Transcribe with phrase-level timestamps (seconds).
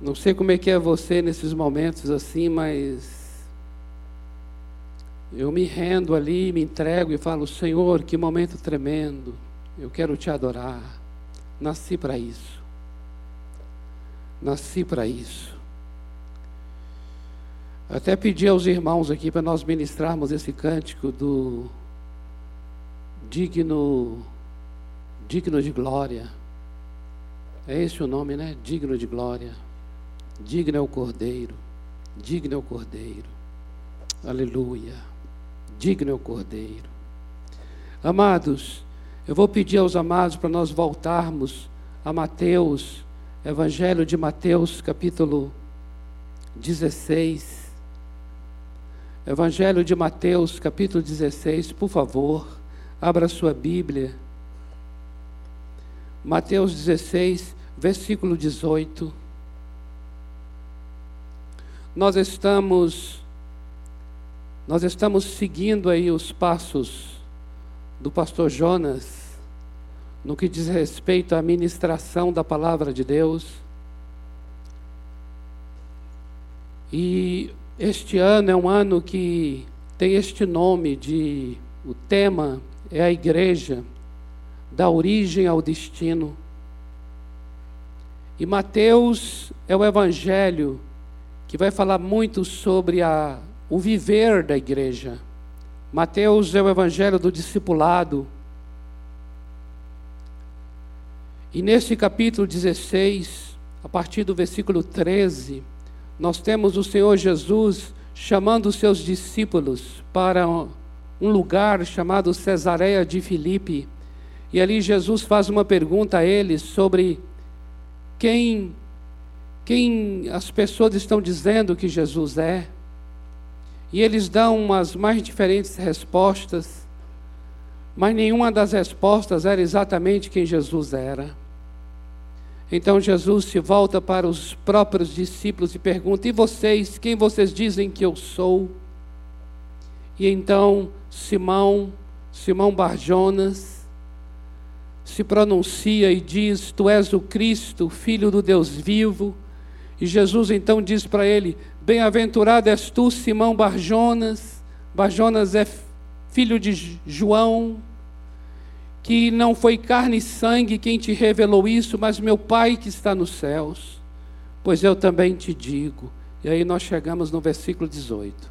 [0.00, 3.26] Não sei como é que é você nesses momentos assim, mas
[5.32, 9.34] eu me rendo ali, me entrego e falo: Senhor, que momento tremendo,
[9.78, 10.82] eu quero te adorar.
[11.60, 12.62] Nasci para isso.
[14.40, 15.56] Nasci para isso.
[17.88, 21.70] Até pedi aos irmãos aqui para nós ministrarmos esse cântico do
[23.30, 24.24] digno,
[25.26, 26.28] digno de glória.
[27.66, 28.56] É esse o nome, né?
[28.62, 29.65] Digno de glória.
[30.40, 31.54] Digno é o Cordeiro.
[32.16, 33.28] Digno é o Cordeiro.
[34.24, 34.94] Aleluia.
[35.78, 36.88] Digno é o Cordeiro.
[38.02, 38.84] Amados,
[39.26, 41.68] eu vou pedir aos amados para nós voltarmos
[42.04, 43.04] a Mateus,
[43.44, 45.50] Evangelho de Mateus, capítulo
[46.54, 47.66] 16.
[49.26, 52.46] Evangelho de Mateus, capítulo 16, por favor,
[53.00, 54.14] abra sua Bíblia.
[56.24, 59.25] Mateus 16, versículo 18.
[61.96, 63.24] Nós estamos
[64.68, 67.16] nós estamos seguindo aí os passos
[67.98, 69.38] do pastor Jonas
[70.22, 73.46] no que diz respeito à ministração da palavra de Deus.
[76.92, 79.64] E este ano é um ano que
[79.96, 83.82] tem este nome de o tema é a igreja
[84.70, 86.36] da origem ao destino.
[88.38, 90.78] E Mateus é o evangelho
[91.56, 93.38] que vai falar muito sobre a,
[93.70, 95.18] o viver da igreja.
[95.90, 98.26] Mateus é o evangelho do discipulado.
[101.54, 105.62] E nesse capítulo 16, a partir do versículo 13,
[106.18, 113.22] nós temos o Senhor Jesus chamando os seus discípulos para um lugar chamado Cesareia de
[113.22, 113.88] Filipe.
[114.52, 117.18] E ali Jesus faz uma pergunta a eles sobre
[118.18, 118.74] quem
[119.66, 122.68] quem as pessoas estão dizendo que Jesus é.
[123.92, 126.86] E eles dão umas mais diferentes respostas,
[127.96, 131.36] mas nenhuma das respostas era exatamente quem Jesus era.
[132.70, 137.90] Então Jesus se volta para os próprios discípulos e pergunta: E vocês, quem vocês dizem
[137.90, 138.70] que eu sou?
[140.16, 141.92] E então Simão,
[142.30, 143.84] Simão Barjonas,
[145.04, 149.34] se pronuncia e diz: Tu és o Cristo, filho do Deus vivo.
[150.00, 154.62] E Jesus então diz para ele: Bem-aventurado és tu, Simão Barjonas.
[154.94, 155.66] Barjonas é
[156.30, 157.76] filho de João,
[159.02, 163.14] que não foi carne e sangue quem te revelou isso, mas meu Pai que está
[163.14, 164.00] nos céus.
[164.62, 166.10] Pois eu também te digo.
[166.42, 168.50] E aí nós chegamos no versículo 18.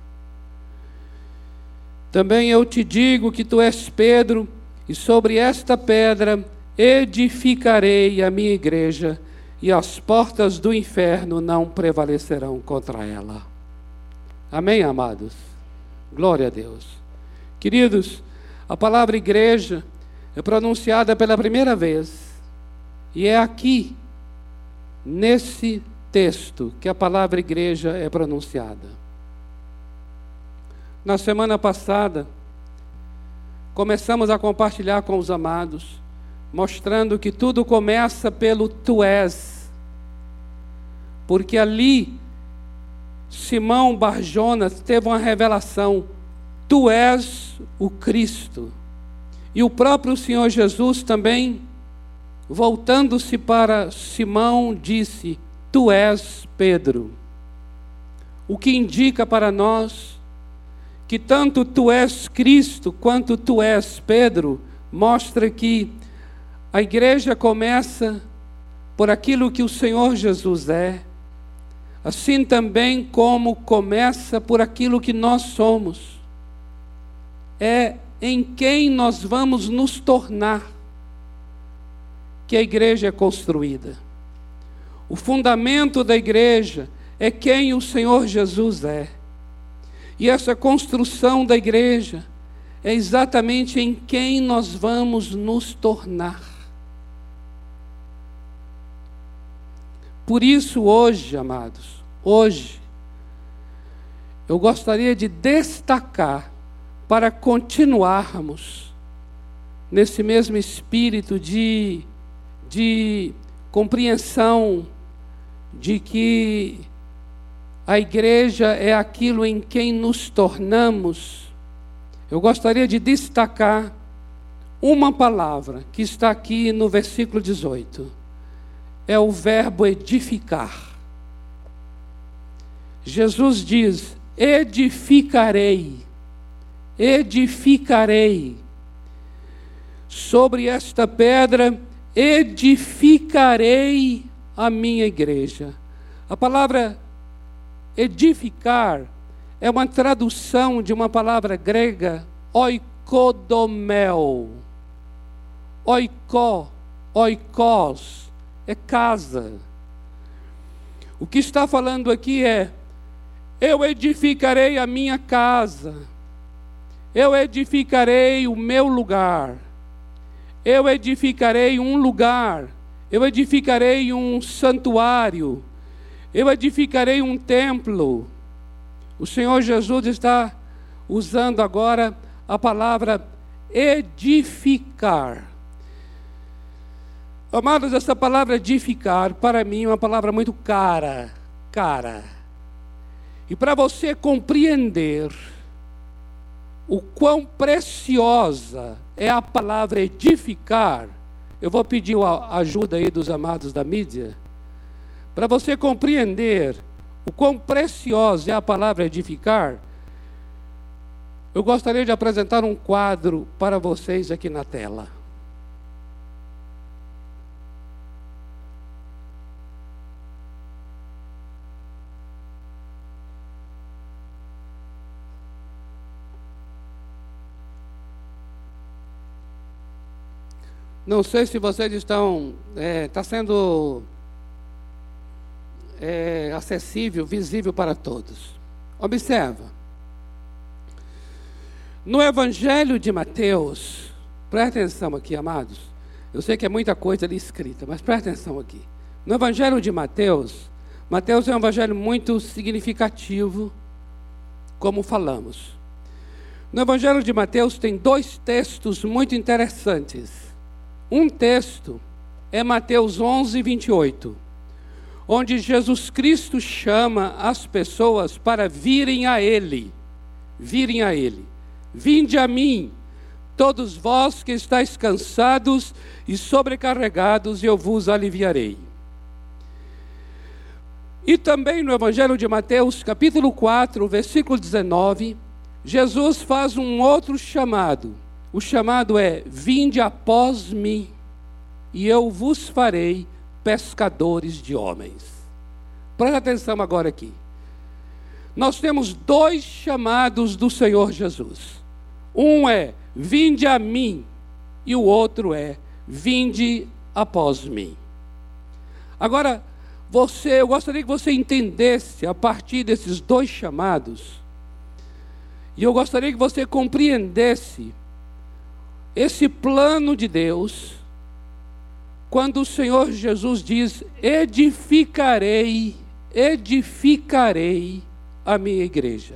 [2.12, 4.48] Também eu te digo que tu és Pedro,
[4.88, 6.46] e sobre esta pedra
[6.78, 9.20] edificarei a minha igreja
[9.66, 13.42] e as portas do inferno não prevalecerão contra ela.
[14.52, 15.34] Amém, amados?
[16.14, 16.86] Glória a Deus.
[17.60, 18.22] Queridos,
[18.70, 19.84] a palavra igreja
[20.36, 22.32] é pronunciada pela primeira vez,
[23.16, 23.96] e é aqui,
[25.04, 28.88] nesse texto, que a palavra igreja é pronunciada.
[31.04, 32.28] Na semana passada,
[33.74, 36.00] começamos a compartilhar com os amados,
[36.54, 39.55] mostrando que tudo começa pelo tu és
[41.28, 42.14] porque ali
[43.30, 46.06] Simão Barjonas teve uma revelação:
[46.68, 48.72] Tu és o Cristo.
[49.54, 51.62] E o próprio Senhor Jesus também,
[52.50, 55.40] voltando-se para Simão, disse:
[55.72, 57.12] Tu és Pedro.
[58.48, 60.16] O que indica para nós
[61.08, 64.60] que tanto tu és Cristo quanto tu és Pedro,
[64.92, 65.92] mostra que
[66.74, 68.22] a igreja começa
[68.98, 71.02] por aquilo que o Senhor Jesus é
[72.06, 76.20] assim também como começa por aquilo que nós somos.
[77.60, 80.72] É em quem nós vamos nos tornar
[82.46, 83.98] que a igreja é construída.
[85.10, 86.88] O fundamento da igreja
[87.20, 89.10] é quem o Senhor Jesus é.
[90.20, 92.24] E essa construção da igreja
[92.84, 96.40] é exatamente em quem nós vamos nos tornar.
[100.24, 101.95] Por isso, hoje, amados,
[102.26, 102.82] hoje,
[104.50, 106.52] eu gostaria de destacar
[107.08, 108.94] para continuarmos
[109.92, 112.02] nesse mesmo espírito de,
[112.68, 113.32] de
[113.72, 114.86] compreensão
[115.74, 116.80] de que
[117.86, 121.54] a igreja é aquilo em quem nos tornamos.
[122.32, 123.94] Eu gostaria de destacar
[124.82, 128.12] uma palavra que está aqui no versículo 18.
[129.08, 130.95] É o verbo edificar.
[133.06, 136.00] Jesus diz: edificarei,
[136.98, 138.58] edificarei.
[140.08, 141.80] Sobre esta pedra
[142.16, 143.46] edificarei
[144.58, 145.74] a minha igreja.
[146.30, 146.98] A palavra
[147.96, 149.06] edificar
[149.62, 154.50] é uma tradução de uma palavra grega, oikodomel.
[155.84, 156.72] Oikó,
[157.14, 158.32] oikos,
[158.66, 159.54] é casa.
[161.20, 162.72] O que está falando aqui é:
[163.60, 165.96] eu edificarei a minha casa,
[167.14, 169.56] eu edificarei o meu lugar,
[170.64, 172.68] eu edificarei um lugar,
[173.12, 175.64] eu edificarei um santuário,
[176.34, 178.28] eu edificarei um templo.
[179.18, 180.54] O Senhor Jesus está
[181.08, 182.18] usando agora
[182.48, 183.26] a palavra
[183.72, 185.48] edificar.
[187.52, 191.32] Amados, essa palavra edificar, para mim, é uma palavra muito cara,
[191.72, 192.35] cara.
[193.50, 195.32] E para você compreender
[196.88, 201.08] o quão preciosa é a palavra edificar,
[201.62, 204.36] eu vou pedir a ajuda aí dos amados da mídia,
[205.34, 206.76] para você compreender
[207.28, 209.80] o quão preciosa é a palavra edificar,
[211.54, 215.15] eu gostaria de apresentar um quadro para vocês aqui na tela.
[231.06, 232.54] Não sei se vocês estão.
[232.70, 234.02] Está é, tá sendo
[236.02, 238.56] é, acessível, visível para todos.
[239.00, 239.76] Observa.
[242.06, 244.12] No Evangelho de Mateus,
[244.50, 245.80] presta atenção aqui, amados.
[246.34, 248.82] Eu sei que é muita coisa ali escrita, mas presta atenção aqui.
[249.26, 250.70] No Evangelho de Mateus,
[251.10, 253.72] Mateus é um evangelho muito significativo,
[254.80, 255.76] como falamos.
[256.74, 260.45] No Evangelho de Mateus tem dois textos muito interessantes.
[261.10, 262.02] Um texto
[262.52, 264.36] é Mateus 11, 28,
[265.28, 269.94] onde Jesus Cristo chama as pessoas para virem a Ele.
[270.60, 271.46] Virem a Ele.
[271.94, 272.92] Vinde a mim,
[273.56, 275.94] todos vós que estáis cansados
[276.28, 278.78] e sobrecarregados, e eu vos aliviarei.
[281.28, 285.38] E também no Evangelho de Mateus, capítulo 4, versículo 19,
[285.84, 288.25] Jesus faz um outro chamado
[288.56, 291.10] o chamado é: Vinde após mim,
[291.94, 293.28] e eu vos farei
[293.62, 295.26] pescadores de homens.
[296.18, 297.34] Presta atenção agora aqui.
[298.56, 301.84] Nós temos dois chamados do Senhor Jesus.
[302.34, 304.26] Um é: Vinde a mim,
[304.86, 307.98] e o outro é: Vinde após mim.
[309.20, 309.62] Agora,
[310.10, 314.40] você, eu gostaria que você entendesse a partir desses dois chamados,
[315.76, 317.94] e eu gostaria que você compreendesse
[319.16, 320.94] esse plano de Deus,
[322.30, 325.96] quando o Senhor Jesus diz: edificarei,
[326.34, 328.04] edificarei
[328.46, 329.36] a minha igreja.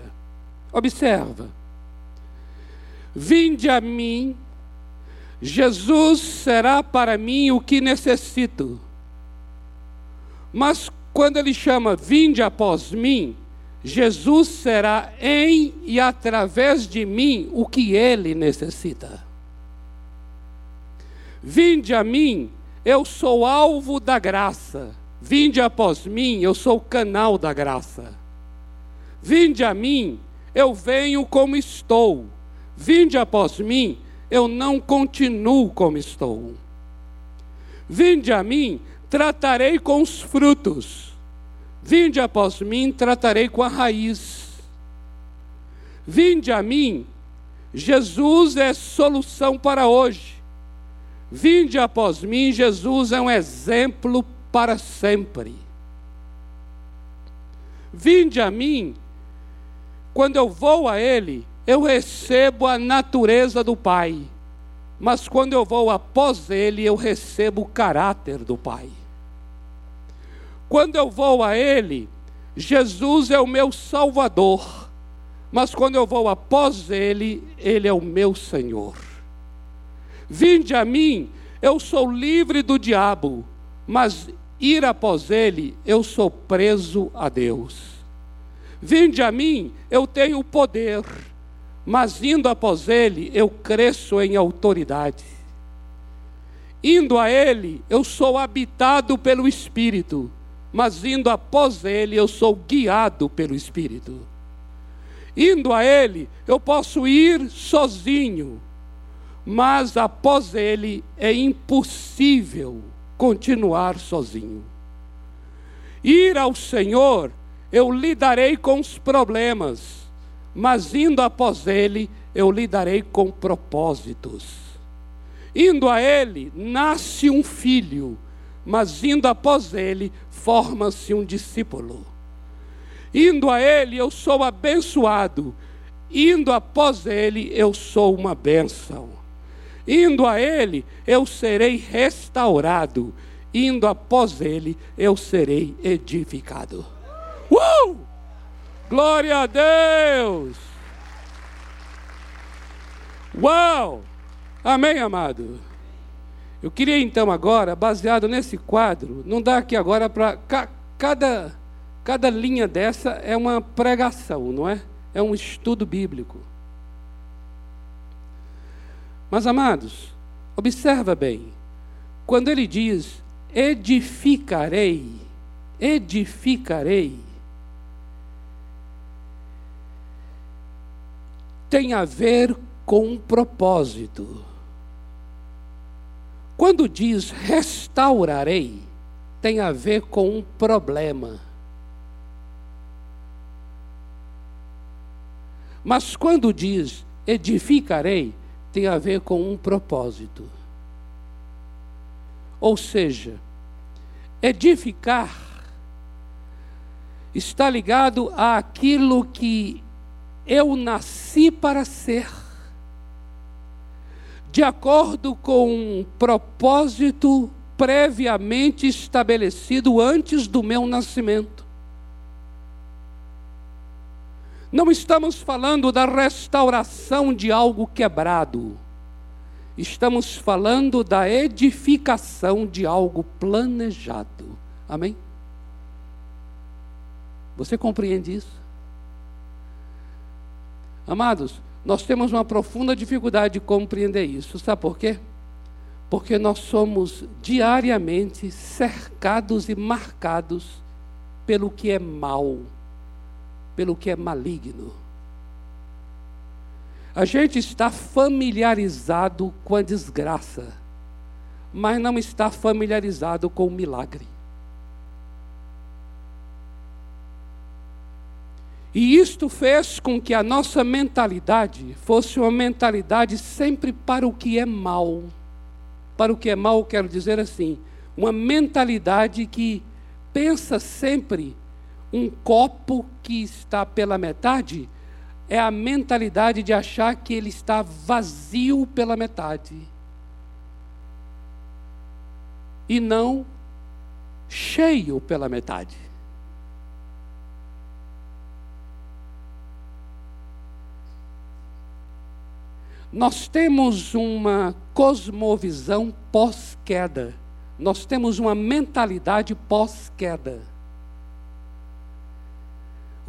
[0.72, 1.50] Observa.
[3.16, 4.36] Vinde a mim,
[5.42, 8.80] Jesus será para mim o que necessito.
[10.52, 13.36] Mas quando ele chama vinde após mim,
[13.84, 19.29] Jesus será em e através de mim o que ele necessita.
[21.42, 22.52] Vinde a mim,
[22.84, 24.96] eu sou alvo da graça.
[25.22, 28.14] Vinde após mim, eu sou canal da graça.
[29.22, 30.20] Vinde a mim,
[30.56, 32.26] eu venho como estou.
[32.76, 33.98] Vinde após mim,
[34.32, 36.54] eu não continuo como estou.
[37.88, 38.80] Vinde a mim,
[39.10, 41.14] tratarei com os frutos.
[41.82, 44.48] Vinde após mim, tratarei com a raiz.
[46.06, 47.06] Vinde a mim,
[47.74, 50.39] Jesus é solução para hoje.
[51.32, 55.56] Vinde após mim, Jesus é um exemplo para sempre.
[57.94, 58.96] Vinde a mim,
[60.14, 64.20] quando eu vou a Ele, eu recebo a natureza do Pai,
[65.00, 68.90] mas quando eu vou após Ele, eu recebo o caráter do Pai.
[70.68, 72.10] Quando eu vou a Ele,
[72.56, 74.90] Jesus é o meu Salvador,
[75.52, 78.96] mas quando eu vou após Ele, Ele é o meu Senhor.
[80.30, 81.30] Vinde a mim,
[81.62, 83.46] eu sou livre do diabo,
[83.88, 87.78] mas ir após ele, eu sou preso a Deus.
[88.82, 91.04] Vinde a mim, eu tenho poder,
[91.86, 95.26] mas indo após ele, eu cresço em autoridade.
[96.84, 100.32] Indo a ele, eu sou habitado pelo Espírito,
[100.72, 104.20] mas indo após Ele, eu sou guiado pelo Espírito.
[105.36, 108.62] Indo a Ele, eu posso ir sozinho,
[109.52, 112.84] mas após Ele é impossível
[113.18, 114.64] continuar sozinho.
[116.04, 117.32] Ir ao Senhor,
[117.72, 120.08] eu lidarei com os problemas,
[120.54, 124.46] mas indo após Ele, eu lidarei com propósitos.
[125.56, 128.20] Indo a Ele, nasce um filho,
[128.64, 132.06] mas indo após Ele, forma-se um discípulo.
[133.12, 135.56] Indo a Ele, eu sou abençoado.
[136.12, 139.18] Indo após Ele, eu sou uma bênção.
[139.92, 143.12] Indo a Ele, eu serei restaurado.
[143.52, 146.86] Indo após Ele, eu serei edificado.
[147.50, 147.98] Uh!
[148.88, 150.58] Glória a Deus!
[153.42, 154.04] Uau!
[154.64, 155.60] Amém, amado?
[156.62, 160.38] Eu queria então agora, baseado nesse quadro, não dá aqui agora para.
[161.00, 161.58] Cada,
[162.04, 164.84] cada linha dessa é uma pregação, não é?
[165.16, 166.38] É um estudo bíblico.
[169.30, 170.14] Mas, amados,
[170.56, 171.54] observa bem.
[172.26, 173.22] Quando ele diz
[173.54, 175.12] edificarei,
[175.80, 177.20] edificarei,
[181.70, 182.56] tem a ver
[182.86, 184.44] com um propósito.
[186.58, 188.82] Quando diz restaurarei,
[189.42, 191.40] tem a ver com um problema.
[195.84, 198.34] Mas quando diz edificarei,
[198.72, 200.50] tem a ver com um propósito.
[202.60, 203.40] Ou seja,
[204.42, 205.36] edificar
[207.34, 209.84] está ligado àquilo que
[210.46, 212.28] eu nasci para ser
[214.52, 221.69] de acordo com um propósito previamente estabelecido antes do meu nascimento.
[224.72, 228.78] Não estamos falando da restauração de algo quebrado.
[229.78, 234.58] Estamos falando da edificação de algo planejado.
[234.88, 235.16] Amém?
[237.58, 238.60] Você compreende isso?
[241.08, 244.60] Amados, nós temos uma profunda dificuldade de compreender isso.
[244.60, 245.18] Sabe por quê?
[246.10, 250.84] Porque nós somos diariamente cercados e marcados
[251.46, 252.60] pelo que é mal,
[253.80, 254.92] pelo que é maligno.
[257.16, 260.74] A gente está familiarizado com a desgraça,
[261.74, 264.28] mas não está familiarizado com o milagre.
[268.94, 274.60] E isto fez com que a nossa mentalidade fosse uma mentalidade sempre para o que
[274.60, 275.24] é mal.
[276.18, 277.80] Para o que é mal, quero dizer assim,
[278.18, 279.82] uma mentalidade que
[280.34, 281.56] pensa sempre
[282.12, 284.90] um copo que está pela metade,
[285.48, 289.76] é a mentalidade de achar que ele está vazio pela metade.
[292.88, 293.46] E não
[294.48, 295.98] cheio pela metade.
[303.12, 307.34] Nós temos uma cosmovisão pós-queda.
[307.78, 310.62] Nós temos uma mentalidade pós-queda.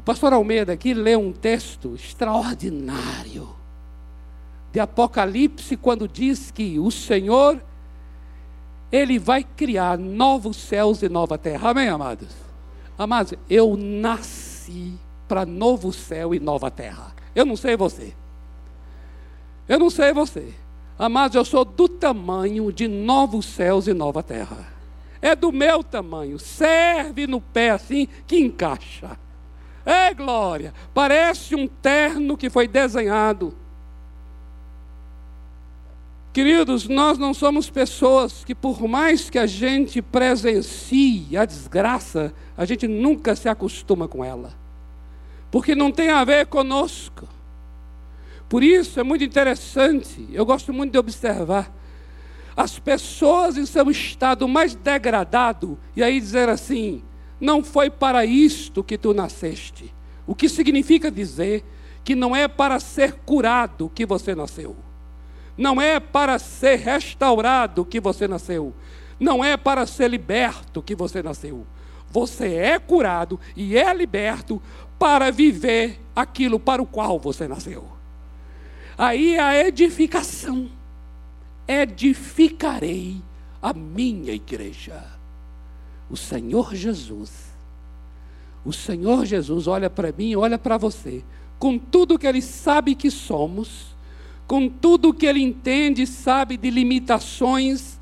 [0.00, 3.50] O pastor Almeida aqui lê um texto extraordinário
[4.72, 7.62] de Apocalipse, quando diz que o Senhor,
[8.90, 11.68] Ele vai criar novos céus e nova terra.
[11.68, 12.28] Amém, amados?
[12.96, 14.94] Amados, eu nasci
[15.28, 17.14] para novo céu e nova terra.
[17.34, 18.14] Eu não sei você.
[19.68, 20.54] Eu não sei você,
[21.10, 24.66] mas eu sou do tamanho de novos céus e nova terra.
[25.20, 29.18] É do meu tamanho, serve no pé assim que encaixa.
[29.84, 33.54] É glória, parece um terno que foi desenhado.
[36.32, 42.64] Queridos, nós não somos pessoas que, por mais que a gente presencie a desgraça, a
[42.64, 44.52] gente nunca se acostuma com ela,
[45.50, 47.26] porque não tem a ver conosco.
[48.48, 51.72] Por isso é muito interessante, eu gosto muito de observar
[52.56, 57.02] as pessoas em seu estado mais degradado e aí dizer assim:
[57.40, 59.94] não foi para isto que tu nasceste.
[60.26, 61.64] O que significa dizer
[62.04, 64.76] que não é para ser curado que você nasceu.
[65.56, 68.74] Não é para ser restaurado que você nasceu.
[69.18, 71.66] Não é para ser liberto que você nasceu.
[72.10, 74.60] Você é curado e é liberto
[74.98, 77.86] para viver aquilo para o qual você nasceu.
[78.96, 80.70] Aí a edificação.
[81.66, 83.22] Edificarei
[83.62, 85.19] a minha igreja.
[86.10, 87.50] O Senhor Jesus.
[88.64, 91.24] O Senhor Jesus olha para mim, olha para você,
[91.58, 93.94] com tudo que Ele sabe que somos,
[94.46, 97.98] com tudo que Ele entende, sabe de limitações,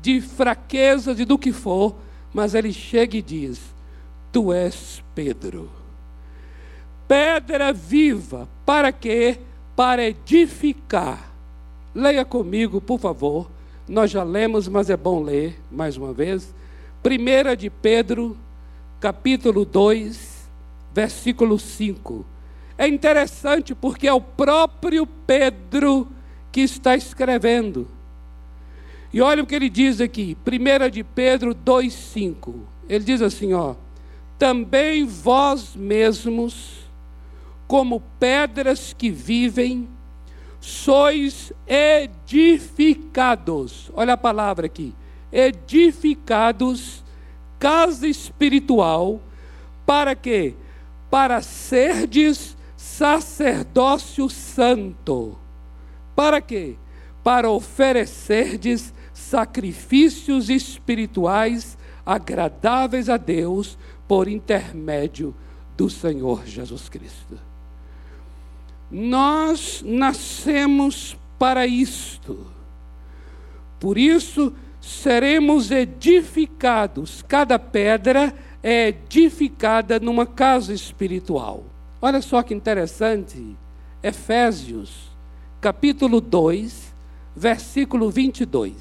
[0.00, 1.94] de fraquezas e do que for,
[2.32, 3.60] mas Ele chega e diz:
[4.32, 5.70] Tu és Pedro.
[7.06, 9.38] Pedra viva, para quê?
[9.76, 11.32] Para edificar.
[11.94, 13.48] Leia comigo, por favor.
[13.86, 16.52] Nós já lemos, mas é bom ler mais uma vez.
[17.04, 18.36] Primeira de Pedro,
[18.98, 20.48] capítulo 2,
[20.94, 22.24] versículo 5.
[22.78, 26.08] É interessante porque é o próprio Pedro
[26.50, 27.86] que está escrevendo.
[29.12, 32.54] E olha o que ele diz aqui, 1 de Pedro 2,5.
[32.88, 33.74] Ele diz assim: ó,
[34.38, 36.88] também vós mesmos,
[37.68, 39.86] como pedras que vivem,
[40.58, 43.90] sois edificados.
[43.94, 44.94] Olha a palavra aqui
[45.34, 47.04] edificados
[47.58, 49.20] casa espiritual,
[49.84, 50.54] para quê?
[51.10, 55.38] Para serdes sacerdócio santo.
[56.14, 56.76] Para quê?
[57.22, 65.34] Para oferecerdes sacrifícios espirituais agradáveis a Deus por intermédio
[65.76, 67.38] do Senhor Jesus Cristo.
[68.90, 72.46] Nós nascemos para isto.
[73.80, 74.52] Por isso,
[74.84, 77.22] seremos edificados.
[77.26, 81.64] Cada pedra é edificada numa casa espiritual.
[82.02, 83.56] Olha só que interessante.
[84.02, 85.10] Efésios,
[85.60, 86.94] capítulo 2,
[87.34, 88.74] versículo 22.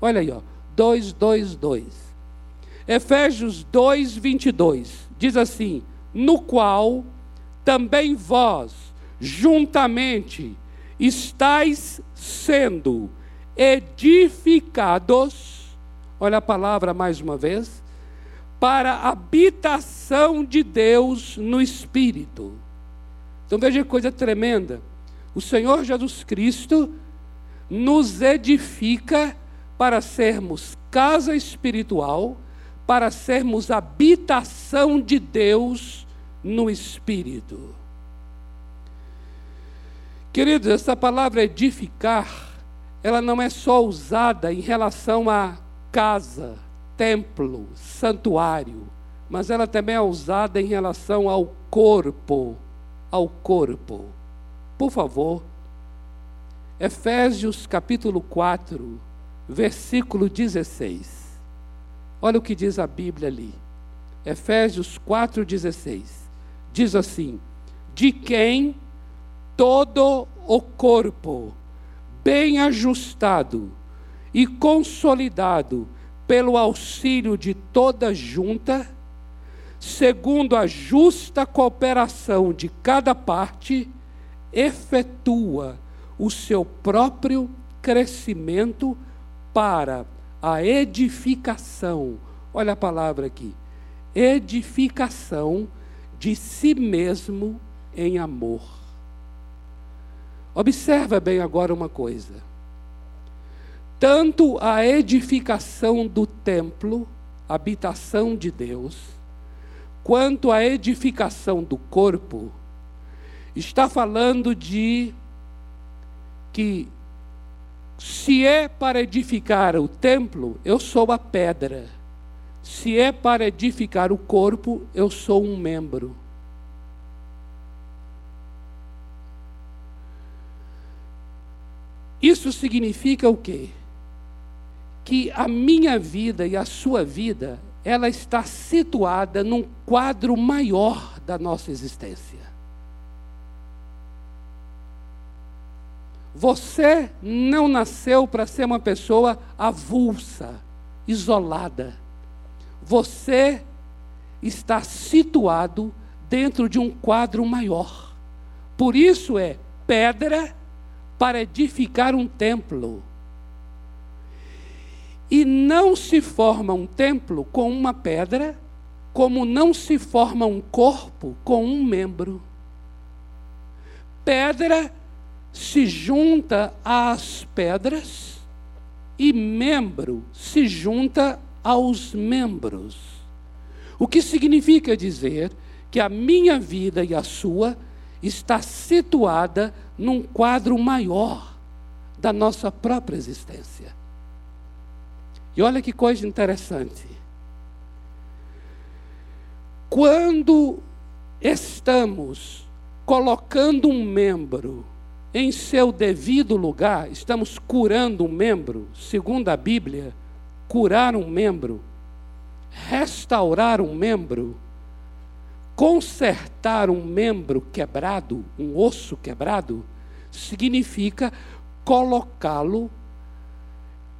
[0.00, 0.42] Olha aí, ó.
[0.76, 1.84] 2, 2, 2.
[2.86, 5.08] Efésios 2, 22.
[5.18, 5.82] Diz assim:
[6.12, 7.04] No qual
[7.64, 8.72] também vós,
[9.18, 10.54] juntamente,
[10.98, 13.08] estáis sendo
[13.56, 15.36] edificados,
[16.18, 17.82] olha a palavra mais uma vez,
[18.58, 22.52] para a habitação de Deus no Espírito.
[23.46, 24.80] Então veja que coisa tremenda.
[25.34, 26.94] O Senhor Jesus Cristo
[27.68, 29.36] nos edifica
[29.78, 32.36] para sermos casa espiritual,
[32.86, 36.06] para sermos habitação de Deus
[36.42, 37.74] no Espírito.
[40.32, 42.49] Queridos, essa palavra edificar
[43.02, 45.56] ela não é só usada em relação a
[45.90, 46.58] casa,
[46.96, 48.86] templo, santuário,
[49.28, 52.56] mas ela também é usada em relação ao corpo,
[53.10, 54.04] ao corpo.
[54.76, 55.42] Por favor,
[56.78, 59.00] Efésios capítulo 4,
[59.48, 61.38] versículo 16.
[62.22, 63.54] Olha o que diz a Bíblia ali.
[64.24, 66.02] Efésios 4,16.
[66.72, 67.40] Diz assim:
[67.94, 68.76] De quem
[69.56, 71.54] todo o corpo
[72.22, 73.72] bem ajustado
[74.32, 75.88] e consolidado
[76.26, 78.88] pelo auxílio de toda junta,
[79.78, 83.88] segundo a justa cooperação de cada parte,
[84.52, 85.78] efetua
[86.18, 87.50] o seu próprio
[87.82, 88.96] crescimento
[89.52, 90.06] para
[90.40, 92.18] a edificação.
[92.52, 93.54] Olha a palavra aqui.
[94.14, 95.68] Edificação
[96.18, 97.60] de si mesmo
[97.96, 98.79] em amor.
[100.54, 102.34] Observa bem agora uma coisa.
[103.98, 107.06] Tanto a edificação do templo,
[107.48, 108.96] habitação de Deus,
[110.02, 112.50] quanto a edificação do corpo,
[113.54, 115.14] está falando de
[116.52, 116.88] que
[117.98, 121.86] se é para edificar o templo, eu sou a pedra.
[122.62, 126.16] Se é para edificar o corpo, eu sou um membro.
[132.22, 133.70] Isso significa o quê?
[135.04, 141.38] Que a minha vida e a sua vida, ela está situada num quadro maior da
[141.38, 142.38] nossa existência.
[146.34, 150.60] Você não nasceu para ser uma pessoa avulsa,
[151.06, 151.96] isolada.
[152.82, 153.62] Você
[154.42, 155.92] está situado
[156.28, 158.14] dentro de um quadro maior.
[158.76, 160.54] Por isso é pedra
[161.20, 163.02] para edificar um templo.
[165.30, 168.58] E não se forma um templo com uma pedra,
[169.12, 172.42] como não se forma um corpo com um membro.
[174.24, 174.90] Pedra
[175.52, 178.40] se junta às pedras
[179.18, 182.96] e membro se junta aos membros.
[183.98, 185.52] O que significa dizer
[185.90, 187.76] que a minha vida e a sua
[188.22, 191.54] está situada num quadro maior
[192.18, 193.94] da nossa própria existência.
[195.56, 197.06] E olha que coisa interessante.
[199.88, 200.78] Quando
[201.40, 202.68] estamos
[203.04, 204.84] colocando um membro
[205.34, 210.14] em seu devido lugar, estamos curando um membro, segundo a Bíblia,
[210.68, 211.80] curar um membro,
[212.70, 214.56] restaurar um membro,
[215.80, 219.82] consertar um membro quebrado, um osso quebrado,
[220.30, 221.32] significa
[221.86, 222.90] colocá-lo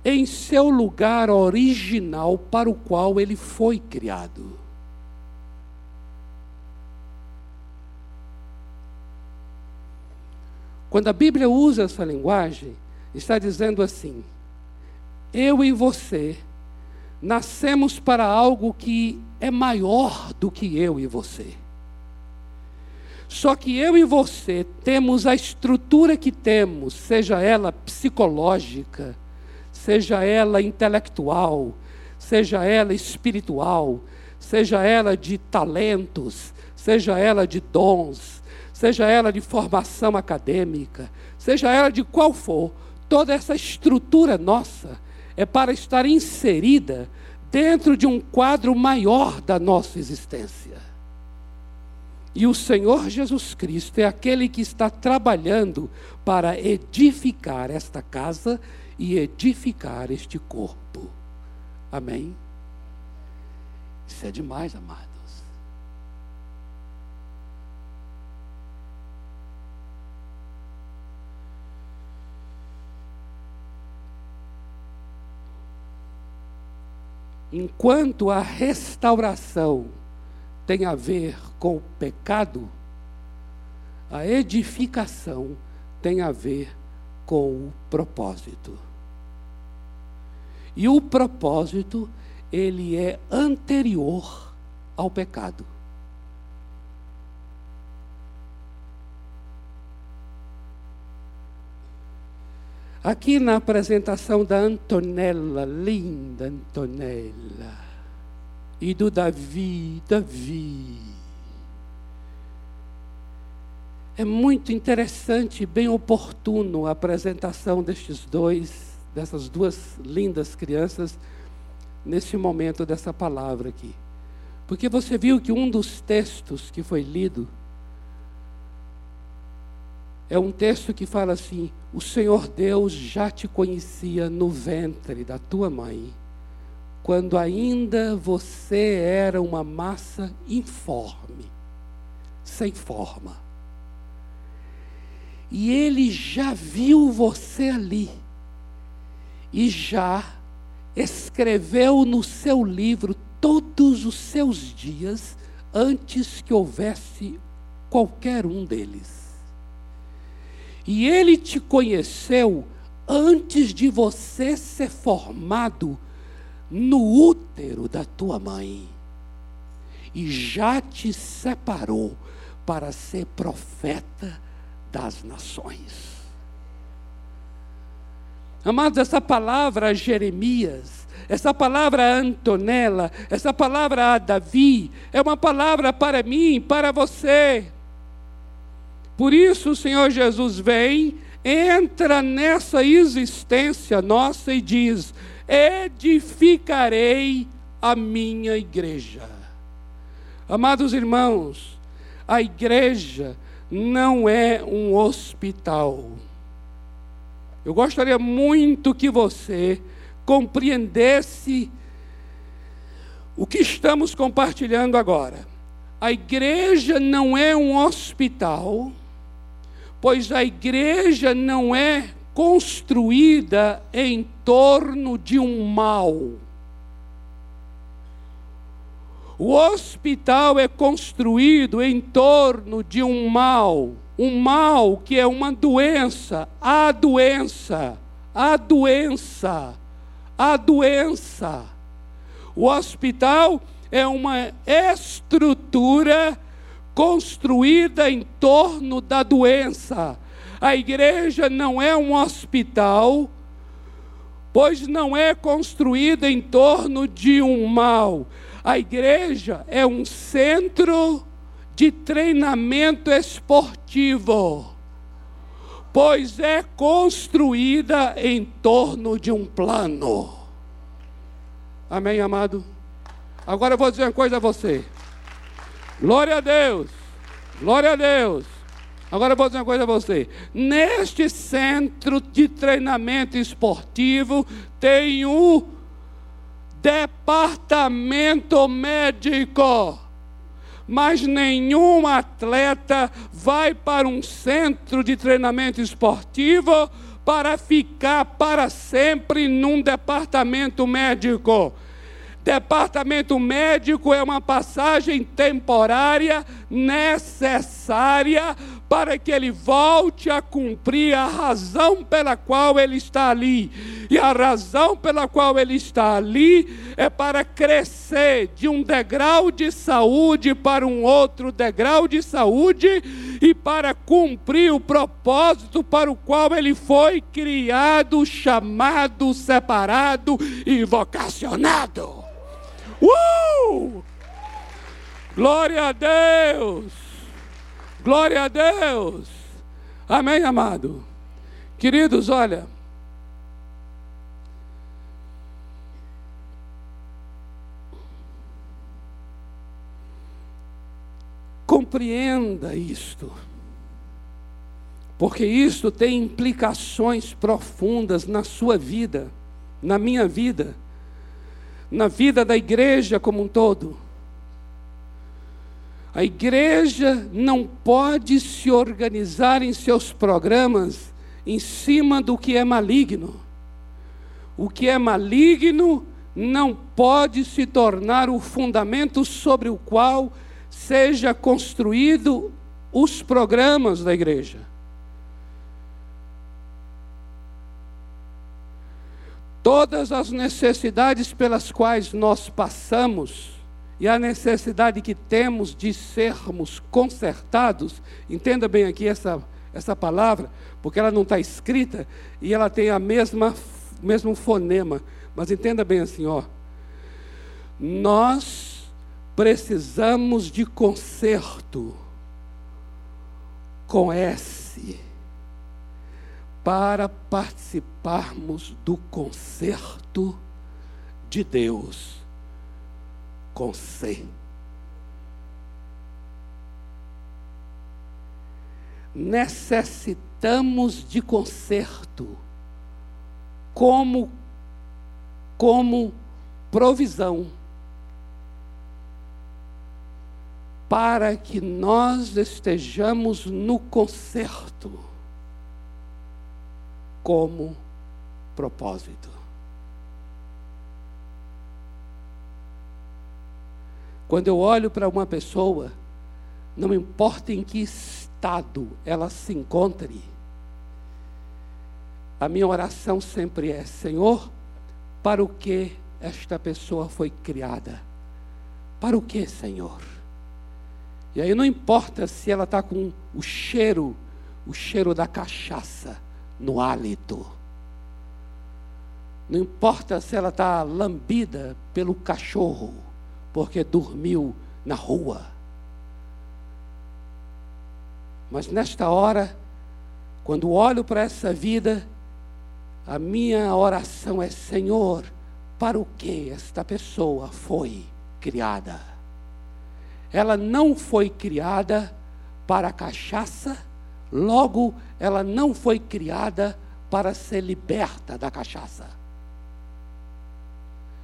[0.02, 4.58] em seu lugar original para o qual ele foi criado.
[10.88, 12.74] Quando a Bíblia usa essa linguagem,
[13.14, 14.24] está dizendo assim:
[15.30, 16.38] eu e você
[17.20, 21.46] nascemos para algo que é maior do que eu e você.
[23.28, 29.16] Só que eu e você temos a estrutura que temos, seja ela psicológica,
[29.70, 31.72] seja ela intelectual,
[32.18, 34.00] seja ela espiritual,
[34.38, 41.90] seja ela de talentos, seja ela de dons, seja ela de formação acadêmica, seja ela
[41.90, 42.72] de qual for,
[43.08, 44.98] toda essa estrutura nossa
[45.40, 47.08] é para estar inserida
[47.50, 50.76] dentro de um quadro maior da nossa existência.
[52.34, 55.90] E o Senhor Jesus Cristo é aquele que está trabalhando
[56.26, 58.60] para edificar esta casa
[58.98, 61.08] e edificar este corpo.
[61.90, 62.36] Amém?
[64.06, 65.09] Isso é demais, amados.
[77.52, 79.86] Enquanto a restauração
[80.66, 82.68] tem a ver com o pecado,
[84.10, 85.56] a edificação
[86.00, 86.76] tem a ver
[87.26, 88.78] com o propósito.
[90.76, 92.08] E o propósito,
[92.52, 94.54] ele é anterior
[94.96, 95.64] ao pecado.
[103.02, 107.78] Aqui na apresentação da Antonella, linda Antonella,
[108.78, 110.98] e do Davi, Davi.
[114.18, 121.18] É muito interessante e bem oportuno a apresentação destes dois, dessas duas lindas crianças,
[122.04, 123.94] nesse momento dessa palavra aqui.
[124.66, 127.48] Porque você viu que um dos textos que foi lido
[130.30, 135.38] é um texto que fala assim: O Senhor Deus já te conhecia no ventre da
[135.38, 136.14] tua mãe,
[137.02, 141.50] quando ainda você era uma massa informe,
[142.44, 143.36] sem forma.
[145.50, 148.08] E Ele já viu você ali,
[149.52, 150.24] e já
[150.94, 155.36] escreveu no seu livro todos os seus dias
[155.74, 157.40] antes que houvesse
[157.88, 159.19] qualquer um deles.
[160.92, 162.66] E ele te conheceu
[163.06, 165.96] antes de você ser formado
[166.68, 168.88] no útero da tua mãe.
[170.12, 172.16] E já te separou
[172.66, 174.36] para ser profeta
[174.90, 176.10] das nações.
[178.64, 186.60] Amados, essa palavra Jeremias, essa palavra Antonella, essa palavra Davi, é uma palavra para mim,
[186.60, 187.70] para você.
[189.20, 195.12] Por isso o Senhor Jesus vem, entra nessa existência nossa e diz:
[195.46, 197.46] edificarei
[197.82, 199.28] a minha igreja.
[200.48, 201.78] Amados irmãos,
[202.26, 203.36] a igreja
[203.70, 206.12] não é um hospital.
[207.62, 209.82] Eu gostaria muito que você
[210.24, 211.70] compreendesse
[213.36, 215.46] o que estamos compartilhando agora.
[216.00, 218.92] A igreja não é um hospital
[220.00, 226.14] pois a igreja não é construída em torno de um mal.
[229.38, 236.46] O hospital é construído em torno de um mal, um mal que é uma doença,
[236.60, 237.98] a doença,
[238.34, 239.74] a doença,
[240.36, 241.64] a doença.
[242.54, 246.38] O hospital é uma estrutura
[246.94, 250.18] construída em torno da doença.
[250.60, 253.30] A igreja não é um hospital,
[254.52, 258.26] pois não é construída em torno de um mal.
[258.62, 261.24] A igreja é um centro
[261.74, 264.74] de treinamento esportivo,
[265.92, 270.34] pois é construída em torno de um plano.
[271.88, 272.62] Amém, amado?
[273.46, 274.84] Agora eu vou dizer uma coisa a você.
[276.00, 276.88] Glória a Deus.
[277.60, 278.46] Glória a Deus.
[279.12, 280.28] Agora eu vou dizer uma coisa a você.
[280.54, 284.46] Neste centro de treinamento esportivo
[284.78, 285.66] tem o
[286.80, 289.98] departamento médico.
[290.88, 296.90] Mas nenhum atleta vai para um centro de treinamento esportivo
[297.24, 301.74] para ficar para sempre num departamento médico.
[302.42, 308.56] Departamento médico é uma passagem temporária necessária
[308.88, 313.70] para que ele volte a cumprir a razão pela qual ele está ali.
[314.10, 319.70] E a razão pela qual ele está ali é para crescer de um degrau de
[319.70, 323.02] saúde para um outro degrau de saúde
[323.40, 332.19] e para cumprir o propósito para o qual ele foi criado, chamado, separado e vocacionado.
[333.00, 334.02] Uh!
[335.34, 336.92] Glória a Deus!
[338.02, 339.28] Glória a Deus!
[340.08, 341.02] Amém, amado?
[341.78, 342.66] Queridos, olha.
[351.66, 353.32] Compreenda isto,
[355.16, 359.30] porque isto tem implicações profundas na sua vida,
[359.80, 360.74] na minha vida
[361.90, 363.96] na vida da igreja como um todo.
[366.14, 371.12] A igreja não pode se organizar em seus programas
[371.46, 373.40] em cima do que é maligno.
[374.56, 380.32] O que é maligno não pode se tornar o fundamento sobre o qual
[380.68, 382.52] seja construído
[382.92, 384.69] os programas da igreja.
[389.62, 393.50] Todas as necessidades pelas quais nós passamos
[393.98, 399.42] e a necessidade que temos de sermos consertados, entenda bem aqui essa,
[399.74, 402.06] essa palavra, porque ela não está escrita
[402.40, 403.54] e ela tem a mesma
[404.02, 405.02] mesmo fonema,
[405.36, 406.42] mas entenda bem assim, ó.
[407.78, 408.90] Nós
[409.36, 411.94] precisamos de conserto
[413.86, 414.98] com S
[416.62, 420.38] para participarmos do concerto
[421.28, 422.16] de Deus
[423.54, 424.26] com C.
[429.14, 432.36] Necessitamos de conserto
[433.74, 434.30] como
[435.56, 436.12] como
[436.70, 437.46] provisão
[440.88, 445.09] para que nós estejamos no concerto
[447.22, 447.76] como
[448.56, 449.28] propósito.
[454.28, 455.90] Quando eu olho para uma pessoa,
[456.76, 460.22] não importa em que estado ela se encontre,
[462.38, 464.48] a minha oração sempre é: Senhor,
[465.22, 468.00] para o que esta pessoa foi criada?
[469.00, 470.00] Para o que, Senhor?
[471.34, 474.16] E aí não importa se ela está com o cheiro,
[474.66, 476.18] o cheiro da cachaça
[476.60, 477.46] no hálito.
[479.48, 482.94] Não importa se ela está lambida pelo cachorro,
[483.52, 485.46] porque dormiu na rua.
[488.50, 489.56] Mas nesta hora,
[490.44, 492.06] quando olho para essa vida,
[493.06, 495.24] a minha oração é: Senhor,
[495.78, 498.04] para o que esta pessoa foi
[498.40, 499.00] criada?
[500.32, 502.14] Ela não foi criada
[502.66, 503.76] para a cachaça,
[504.32, 506.78] Logo, ela não foi criada
[507.10, 509.08] para ser liberta da cachaça.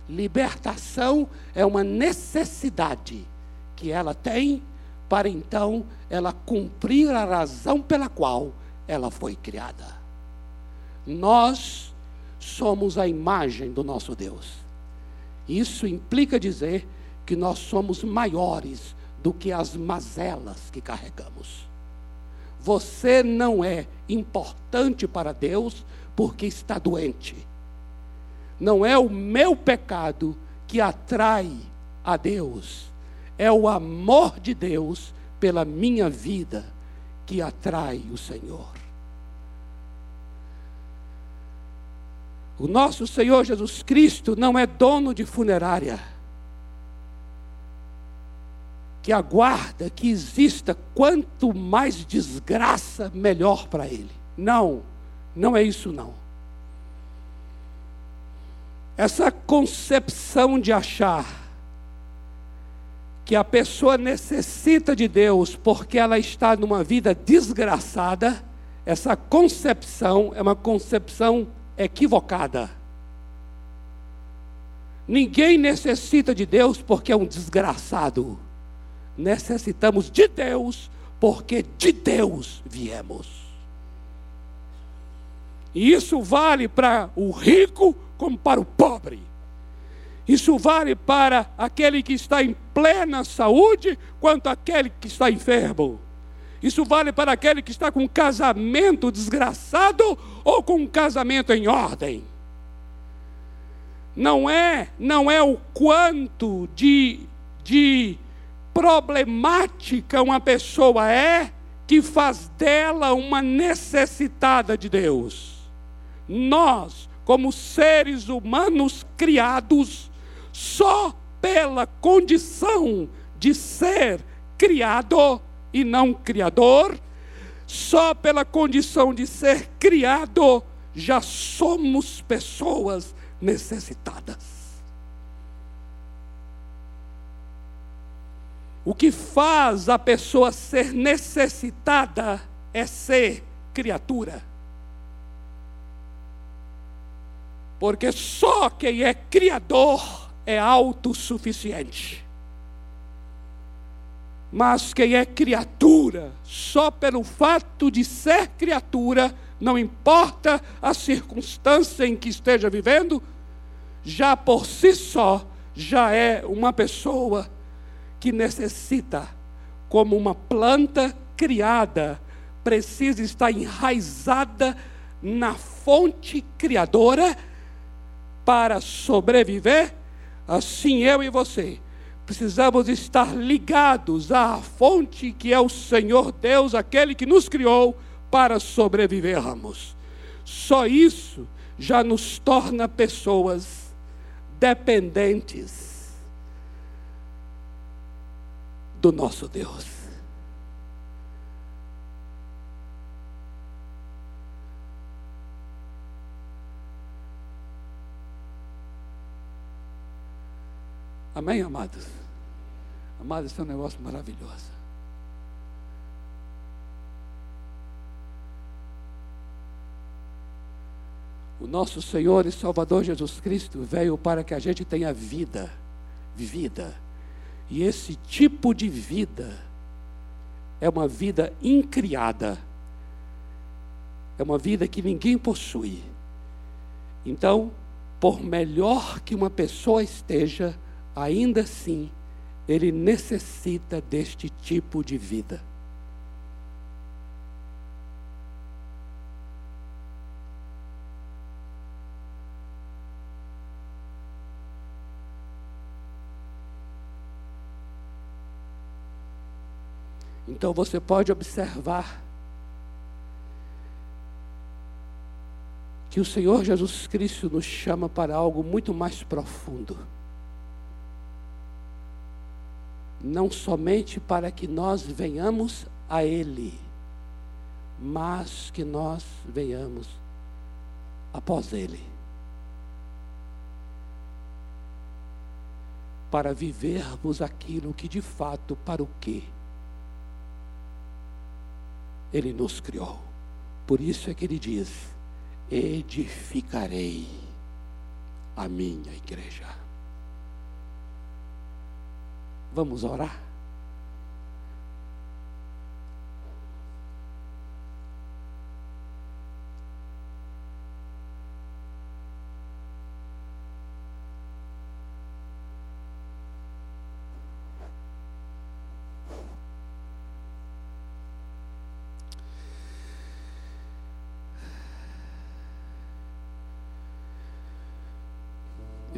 [0.09, 3.27] Libertação é uma necessidade
[3.75, 4.63] que ela tem
[5.09, 8.53] para então ela cumprir a razão pela qual
[8.89, 9.97] ela foi criada.
[11.07, 11.95] Nós
[12.39, 14.55] somos a imagem do nosso Deus.
[15.49, 16.87] Isso implica dizer
[17.25, 21.67] que nós somos maiores do que as mazelas que carregamos.
[22.67, 27.37] Você não é importante para Deus porque está doente.
[28.59, 31.49] Não é o meu pecado que atrai
[32.05, 32.91] a Deus,
[33.39, 36.67] é o amor de Deus pela minha vida
[37.25, 38.73] que atrai o Senhor.
[42.59, 46.16] O nosso Senhor Jesus Cristo não é dono de funerária
[49.07, 54.11] que aguarda que exista quanto mais desgraça, melhor para ele.
[54.37, 54.83] Não,
[55.33, 56.13] não é isso não.
[58.97, 61.25] Essa concepção de achar
[63.25, 68.45] que a pessoa necessita de Deus porque ela está numa vida desgraçada,
[68.85, 71.47] essa concepção é uma concepção
[71.79, 72.69] equivocada.
[75.07, 78.45] Ninguém necessita de Deus porque é um desgraçado.
[79.17, 83.47] Necessitamos de Deus porque de Deus viemos.
[85.75, 89.21] E isso vale para o rico como para o pobre.
[90.27, 96.01] Isso vale para aquele que está em plena saúde, quanto aquele que está enfermo.
[96.63, 101.69] Isso vale para aquele que está com um casamento desgraçado ou com um casamento em
[101.69, 102.25] ordem.
[104.17, 107.21] Não é, não é o quanto de,
[107.63, 108.19] de
[108.77, 111.51] problemática uma pessoa é
[111.87, 115.71] que faz dela uma necessitada de Deus.
[116.29, 120.11] Nós, como seres humanos criados,
[120.53, 123.09] só pela condição
[123.39, 124.23] de ser
[124.59, 125.41] criado
[125.73, 127.01] e não criador,
[127.67, 130.63] só pela condição de ser criado,
[130.95, 134.56] já somos pessoas necessitadas.
[138.87, 142.41] O que faz a pessoa ser necessitada
[142.73, 143.43] é ser
[143.75, 144.41] criatura.
[147.81, 152.25] Porque só quem é criador é autossuficiente.
[154.53, 162.15] Mas quem é criatura, só pelo fato de ser criatura, não importa a circunstância em
[162.15, 163.21] que esteja vivendo,
[164.05, 165.45] já por si só,
[165.75, 167.51] já é uma pessoa
[168.27, 169.29] que necessita,
[169.89, 172.21] como uma planta criada,
[172.65, 174.77] precisa estar enraizada
[175.23, 177.37] na fonte criadora
[178.45, 179.95] para sobreviver
[180.47, 181.79] Assim eu e você
[182.25, 187.97] precisamos estar ligados à fonte que é o Senhor Deus, aquele que nos criou
[188.29, 189.97] para sobrevivermos.
[190.45, 191.47] Só isso
[191.79, 193.95] já nos torna pessoas
[194.59, 195.86] dependentes
[199.07, 199.87] do nosso Deus.
[211.35, 212.07] Amém, amados?
[213.21, 214.75] Amados, isso é um negócio maravilhoso.
[221.61, 225.71] O nosso Senhor e Salvador Jesus Cristo veio para que a gente tenha vida,
[226.35, 227.06] vivida.
[227.69, 229.59] E esse tipo de vida
[230.81, 232.59] é uma vida incriada.
[234.39, 236.03] É uma vida que ninguém possui.
[237.25, 237.73] Então,
[238.21, 240.79] por melhor que uma pessoa esteja,
[241.15, 242.11] ainda assim,
[242.69, 245.63] ele necessita deste tipo de vida.
[260.57, 262.21] Então você pode observar
[266.11, 269.97] que o Senhor Jesus Cristo nos chama para algo muito mais profundo.
[273.27, 276.79] não somente para que nós venhamos a Ele,
[277.99, 280.09] mas que nós venhamos
[281.33, 282.01] após Ele.
[286.31, 289.45] Para vivermos aquilo que de fato, para o que
[292.33, 293.19] Ele nos criou.
[293.87, 294.91] Por isso é que Ele diz:
[295.71, 297.27] edificarei
[298.57, 299.67] a minha igreja.
[302.73, 303.46] Vamos orar?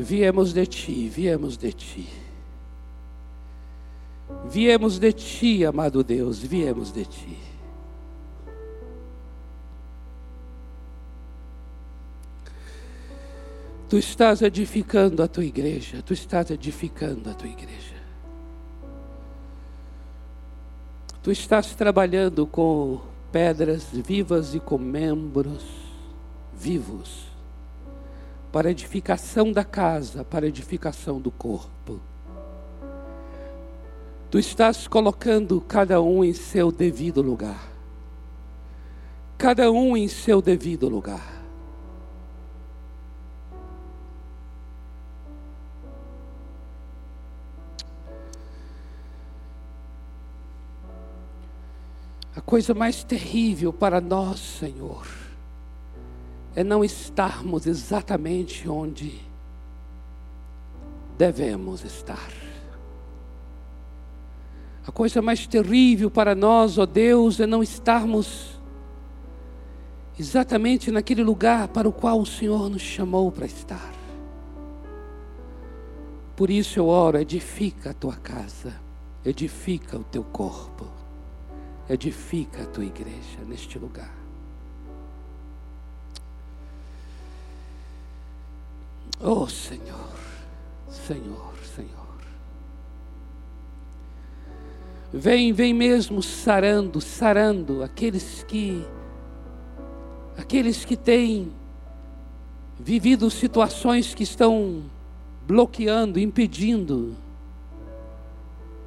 [0.09, 2.09] Viemos de ti, viemos de ti.
[4.51, 7.37] Viemos de ti, amado Deus, viemos de ti.
[13.91, 17.97] Tu estás edificando a tua igreja, tu estás edificando a tua igreja.
[21.23, 25.63] Tu estás trabalhando com pedras vivas e com membros
[26.55, 27.28] vivos
[28.59, 32.01] para edificação da casa, para edificação do corpo.
[34.29, 37.71] Tu estás colocando cada um em seu devido lugar.
[39.39, 41.41] Cada um em seu devido lugar.
[52.35, 55.07] A coisa mais terrível para nós, Senhor,
[56.59, 59.21] é não estarmos exatamente onde
[61.17, 62.33] devemos estar.
[64.85, 68.61] A coisa mais terrível para nós, ó Deus, é não estarmos
[70.19, 73.95] exatamente naquele lugar para o qual o Senhor nos chamou para estar.
[76.35, 78.75] Por isso eu oro, edifica a tua casa,
[79.25, 80.89] edifica o teu corpo,
[81.89, 84.18] edifica a tua igreja neste lugar.
[89.21, 90.11] Oh Senhor,
[90.89, 91.49] Senhor.
[95.13, 98.85] Vem, vem mesmo sarando, sarando aqueles que
[100.37, 101.51] aqueles que têm
[102.79, 104.85] vivido situações que estão
[105.47, 107.17] bloqueando, impedindo,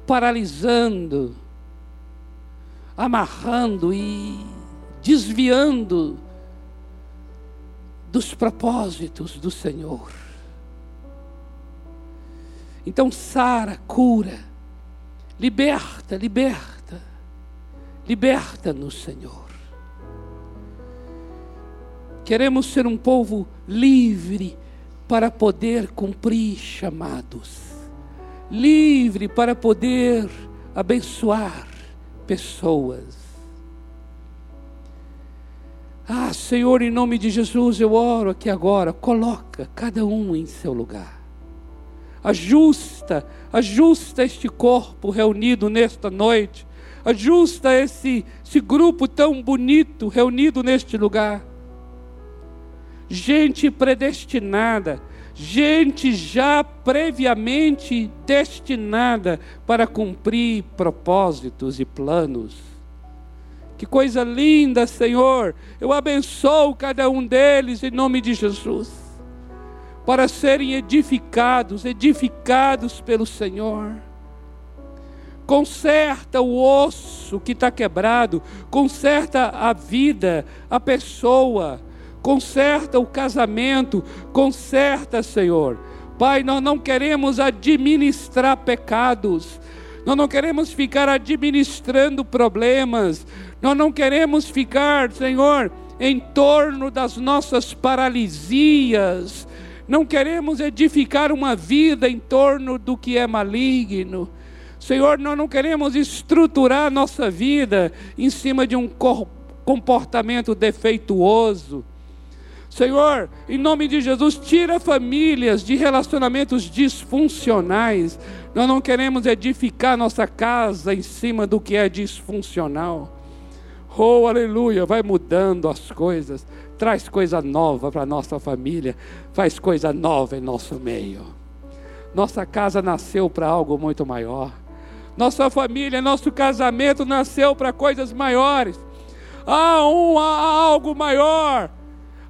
[0.06, 1.34] paralisando,
[2.96, 4.38] amarrando e
[5.02, 6.16] desviando
[8.12, 10.21] dos propósitos do Senhor.
[12.84, 14.52] Então, sara, cura,
[15.42, 17.02] Liberta, liberta,
[18.06, 19.50] liberta-nos, Senhor.
[22.24, 24.56] Queremos ser um povo livre
[25.08, 27.58] para poder cumprir chamados,
[28.48, 30.30] livre para poder
[30.76, 31.66] abençoar
[32.24, 33.16] pessoas.
[36.08, 40.72] Ah, Senhor, em nome de Jesus, eu oro aqui agora, coloca cada um em seu
[40.72, 41.21] lugar
[42.22, 46.66] ajusta, ajusta este corpo reunido nesta noite,
[47.04, 51.44] ajusta esse, esse grupo tão bonito reunido neste lugar.
[53.08, 55.02] Gente predestinada,
[55.34, 62.56] gente já previamente destinada para cumprir propósitos e planos.
[63.76, 65.56] Que coisa linda, Senhor.
[65.80, 69.01] Eu abençoo cada um deles em nome de Jesus
[70.04, 73.94] para serem edificados, edificados pelo Senhor.
[75.46, 81.80] Conserta o osso que está quebrado, conserta a vida, a pessoa,
[82.22, 85.78] conserta o casamento, conserta, Senhor.
[86.18, 89.60] Pai, nós não queremos administrar pecados,
[90.06, 93.26] nós não queremos ficar administrando problemas,
[93.60, 99.46] nós não queremos ficar, Senhor, em torno das nossas paralisias,
[99.86, 104.30] não queremos edificar uma vida em torno do que é maligno.
[104.78, 108.88] Senhor, nós não queremos estruturar nossa vida em cima de um
[109.64, 111.84] comportamento defeituoso.
[112.68, 118.18] Senhor, em nome de Jesus, tira famílias de relacionamentos disfuncionais.
[118.54, 123.20] Nós não queremos edificar nossa casa em cima do que é disfuncional.
[123.96, 126.46] Oh, aleluia, vai mudando as coisas
[126.82, 128.96] traz coisa nova para nossa família,
[129.32, 131.20] faz coisa nova em nosso meio.
[132.12, 134.50] Nossa casa nasceu para algo muito maior.
[135.16, 138.76] Nossa família, nosso casamento nasceu para coisas maiores.
[139.46, 141.70] Há, um, há algo maior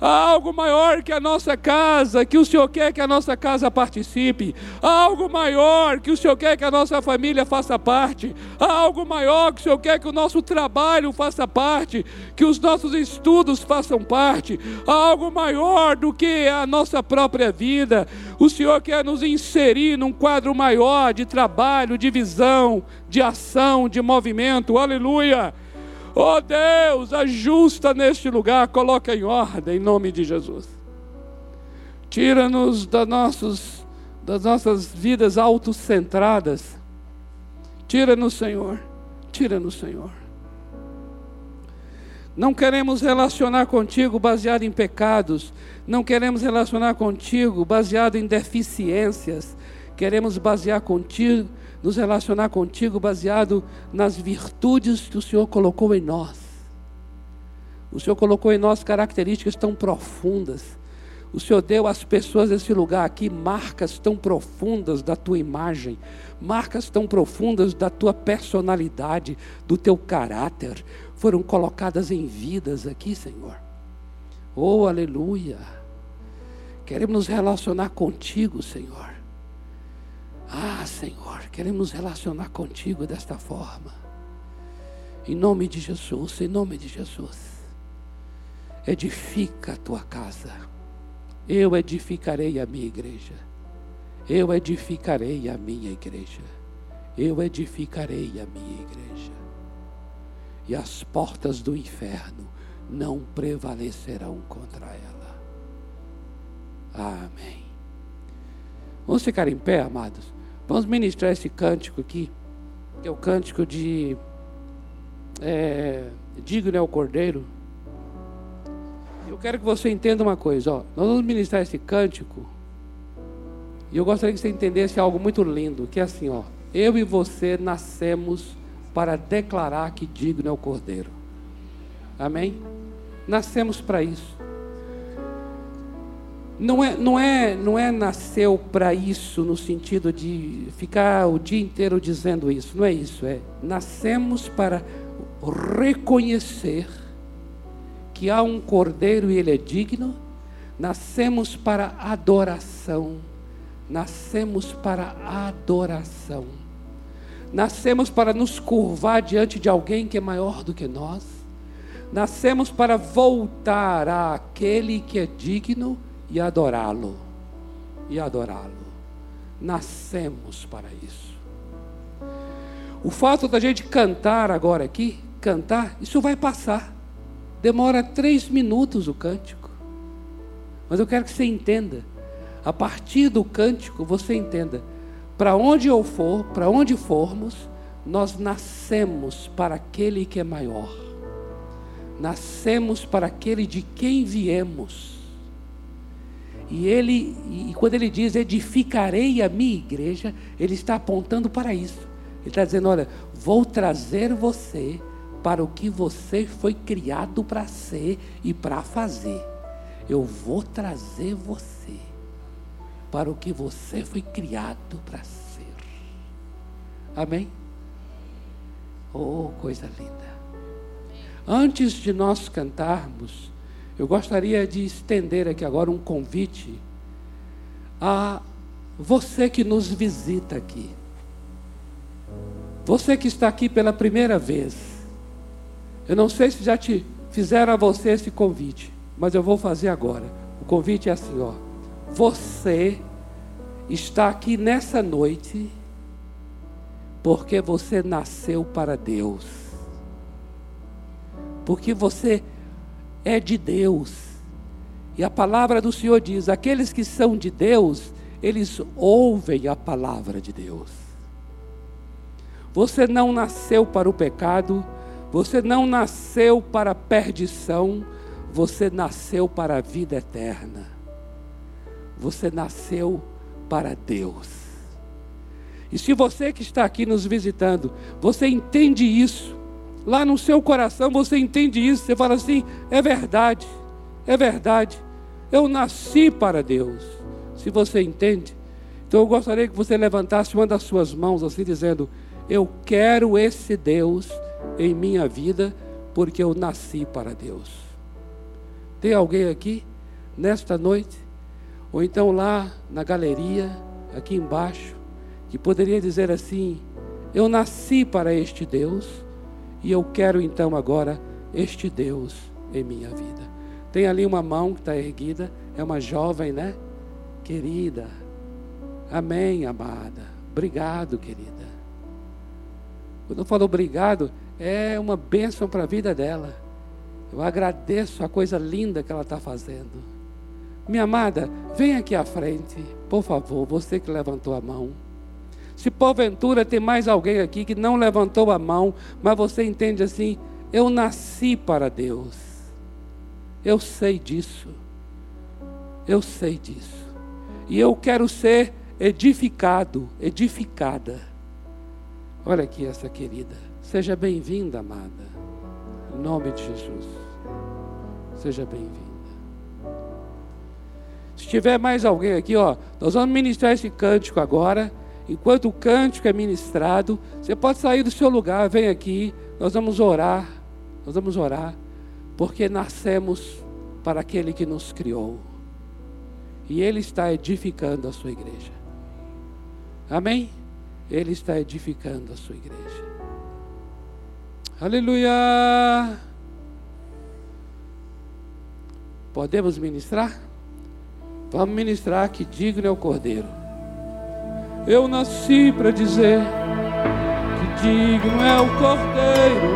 [0.03, 3.71] Há algo maior que a nossa casa, que o Senhor quer que a nossa casa
[3.71, 4.53] participe.
[4.83, 8.35] Há algo maior que o Senhor quer que a nossa família faça parte.
[8.59, 12.59] Há algo maior que o Senhor quer que o nosso trabalho faça parte, que os
[12.59, 14.59] nossos estudos façam parte.
[14.89, 18.09] Há algo maior do que a nossa própria vida.
[18.41, 24.03] O Senhor quer nos inserir num quadro maior de trabalho, de visão, de ação, de
[24.03, 24.79] movimento.
[24.79, 25.55] Aleluia!
[26.15, 30.69] Oh Deus, ajusta neste lugar, coloca em ordem, em nome de Jesus.
[32.11, 33.87] Tira-nos nossos,
[34.23, 36.77] das nossas vidas autocentradas.
[37.89, 38.79] Tira-nos, Senhor.
[39.33, 40.11] Tira-nos, Senhor.
[42.37, 45.53] Não queremos relacionar contigo baseado em pecados.
[45.87, 49.57] Não queremos relacionar contigo baseado em deficiências.
[49.97, 51.49] Queremos basear contigo
[51.83, 56.39] nos relacionar contigo baseado nas virtudes que o Senhor colocou em nós.
[57.91, 60.79] O Senhor colocou em nós características tão profundas.
[61.33, 65.99] O Senhor deu às pessoas desse lugar aqui marcas tão profundas da tua imagem,
[66.41, 70.85] marcas tão profundas da tua personalidade, do teu caráter,
[71.17, 73.57] foram colocadas em vidas aqui, Senhor.
[74.55, 75.59] Oh, aleluia!
[76.85, 79.12] Queremos nos relacionar contigo, Senhor
[80.55, 83.95] Ah, Senhor, queremos relacionar contigo desta forma.
[85.27, 87.53] Em nome de Jesus, em nome de Jesus.
[88.87, 90.53] Edifica a tua casa.
[91.49, 93.33] Eu edificarei a minha igreja.
[94.29, 96.43] Eu edificarei a minha igreja.
[97.17, 99.33] Eu edificarei a minha igreja.
[100.69, 102.47] E as portas do inferno
[102.91, 105.41] não prevalecerão contra ela.
[106.93, 107.65] Amém.
[109.07, 110.32] Vamos ficar em pé, amados.
[110.73, 112.31] Vamos ministrar esse cântico aqui,
[113.03, 114.17] que é o cântico de
[115.39, 116.05] é,
[116.43, 117.45] Digno é o Cordeiro.
[119.29, 120.77] Eu quero que você entenda uma coisa, ó.
[120.97, 122.49] Nós vamos ministrar esse cântico.
[123.93, 126.43] E eu gostaria que você entendesse algo muito lindo, que é assim, ó.
[126.73, 128.57] Eu e você nascemos
[128.95, 131.11] para declarar que digno é o Cordeiro.
[132.19, 132.57] Amém?
[133.29, 134.42] Nascemos para isso.
[136.63, 141.61] Não é, não é, não é nasceu para isso no sentido de ficar o dia
[141.61, 142.79] inteiro dizendo isso.
[142.79, 143.27] Não é isso.
[143.27, 144.81] É nascemos para
[145.77, 146.87] reconhecer
[148.15, 150.15] que há um cordeiro e ele é digno.
[150.79, 153.17] Nascemos para adoração.
[153.91, 156.45] Nascemos para adoração.
[157.53, 161.25] Nascemos para nos curvar diante de alguém que é maior do que nós.
[162.13, 165.99] Nascemos para voltar àquele que é digno
[166.33, 167.15] e adorá-lo.
[168.09, 168.73] E adorá-lo.
[169.61, 171.33] Nascemos para isso.
[173.05, 176.93] O fato da gente cantar agora aqui, cantar, isso vai passar.
[177.61, 179.71] Demora três minutos o cântico.
[180.89, 182.03] Mas eu quero que você entenda.
[182.65, 184.83] A partir do cântico, você entenda.
[185.37, 187.69] Para onde eu for, para onde formos,
[188.07, 190.97] nós nascemos para aquele que é maior.
[192.19, 195.12] Nascemos para aquele de quem viemos.
[196.71, 202.09] E ele, e quando ele diz edificarei a minha igreja, ele está apontando para isso.
[202.41, 205.01] Ele está dizendo: olha, vou trazer você
[205.43, 209.41] para o que você foi criado para ser e para fazer.
[210.09, 211.99] Eu vou trazer você
[213.11, 215.43] para o que você foi criado para ser.
[217.15, 217.49] Amém?
[219.13, 220.33] Oh, coisa linda.
[221.47, 223.52] Antes de nós cantarmos,
[223.99, 226.79] eu gostaria de estender aqui agora um convite
[228.01, 228.41] a
[228.99, 230.91] você que nos visita aqui.
[232.85, 234.75] Você que está aqui pela primeira vez.
[236.09, 239.89] Eu não sei se já te fizeram a você esse convite, mas eu vou fazer
[239.89, 240.25] agora.
[240.61, 241.53] O convite é assim, ó.
[242.13, 242.99] Você
[243.89, 245.71] está aqui nessa noite
[247.23, 249.47] porque você nasceu para Deus.
[251.65, 252.43] Porque você
[253.25, 254.13] é de Deus.
[255.17, 258.13] E a palavra do Senhor diz: aqueles que são de Deus,
[258.43, 260.91] eles ouvem a palavra de Deus.
[262.73, 264.85] Você não nasceu para o pecado,
[265.31, 268.05] você não nasceu para a perdição,
[268.53, 270.87] você nasceu para a vida eterna.
[272.19, 273.21] Você nasceu
[273.69, 274.49] para Deus.
[275.91, 279.55] E se você que está aqui nos visitando, você entende isso,
[280.07, 283.67] lá no seu coração você entende isso, você fala assim: é verdade,
[284.27, 284.99] é verdade,
[285.51, 287.03] eu nasci para Deus.
[287.57, 288.57] Se você entende,
[289.07, 292.09] então eu gostaria que você levantasse uma das suas mãos, assim dizendo:
[292.49, 294.29] Eu quero esse Deus
[294.79, 295.75] em minha vida,
[296.15, 297.71] porque eu nasci para Deus.
[299.01, 299.85] Tem alguém aqui
[300.37, 301.19] nesta noite,
[301.93, 303.71] ou então lá na galeria,
[304.17, 304.97] aqui embaixo,
[305.51, 306.81] que poderia dizer assim:
[307.35, 309.07] Eu nasci para este Deus
[309.83, 311.21] e eu quero então agora
[311.53, 312.35] este Deus
[312.73, 313.43] em minha vida.
[313.91, 316.75] Tem ali uma mão que está erguida, é uma jovem, né?
[317.45, 318.07] Querida.
[319.11, 320.23] Amém, amada.
[320.51, 321.51] Obrigado, querida.
[323.27, 326.55] Quando eu falo obrigado, é uma bênção para a vida dela.
[327.33, 330.03] Eu agradeço a coisa linda que ela está fazendo.
[330.89, 334.91] Minha amada, vem aqui à frente, por favor, você que levantou a mão.
[335.83, 340.39] Se porventura tem mais alguém aqui que não levantou a mão, mas você entende assim:
[340.73, 342.37] eu nasci para Deus.
[343.65, 344.69] Eu sei disso.
[346.07, 347.05] Eu sei disso.
[347.69, 351.21] E eu quero ser edificado, edificada.
[352.47, 353.57] Olha aqui essa querida.
[353.83, 355.27] Seja bem-vinda, amada.
[356.15, 357.07] Em nome de Jesus.
[358.37, 359.03] Seja bem-vinda.
[361.37, 365.02] Se tiver mais alguém aqui, ó, nós vamos ministrar esse cântico agora.
[365.29, 370.01] Enquanto o cântico é ministrado, você pode sair do seu lugar, vem aqui, nós vamos
[370.01, 370.63] orar.
[371.05, 371.75] Nós vamos orar,
[372.37, 373.63] porque nascemos
[374.05, 375.41] para aquele que nos criou.
[376.69, 378.73] E ele está edificando a sua igreja.
[380.09, 380.49] Amém?
[381.11, 383.13] Ele está edificando a sua igreja.
[384.81, 386.19] Aleluia!
[389.33, 390.41] Podemos ministrar?
[391.51, 393.62] Vamos ministrar que digno é o Cordeiro.
[394.87, 396.41] Eu nasci para dizer
[397.59, 399.72] que digno é o Cordeiro.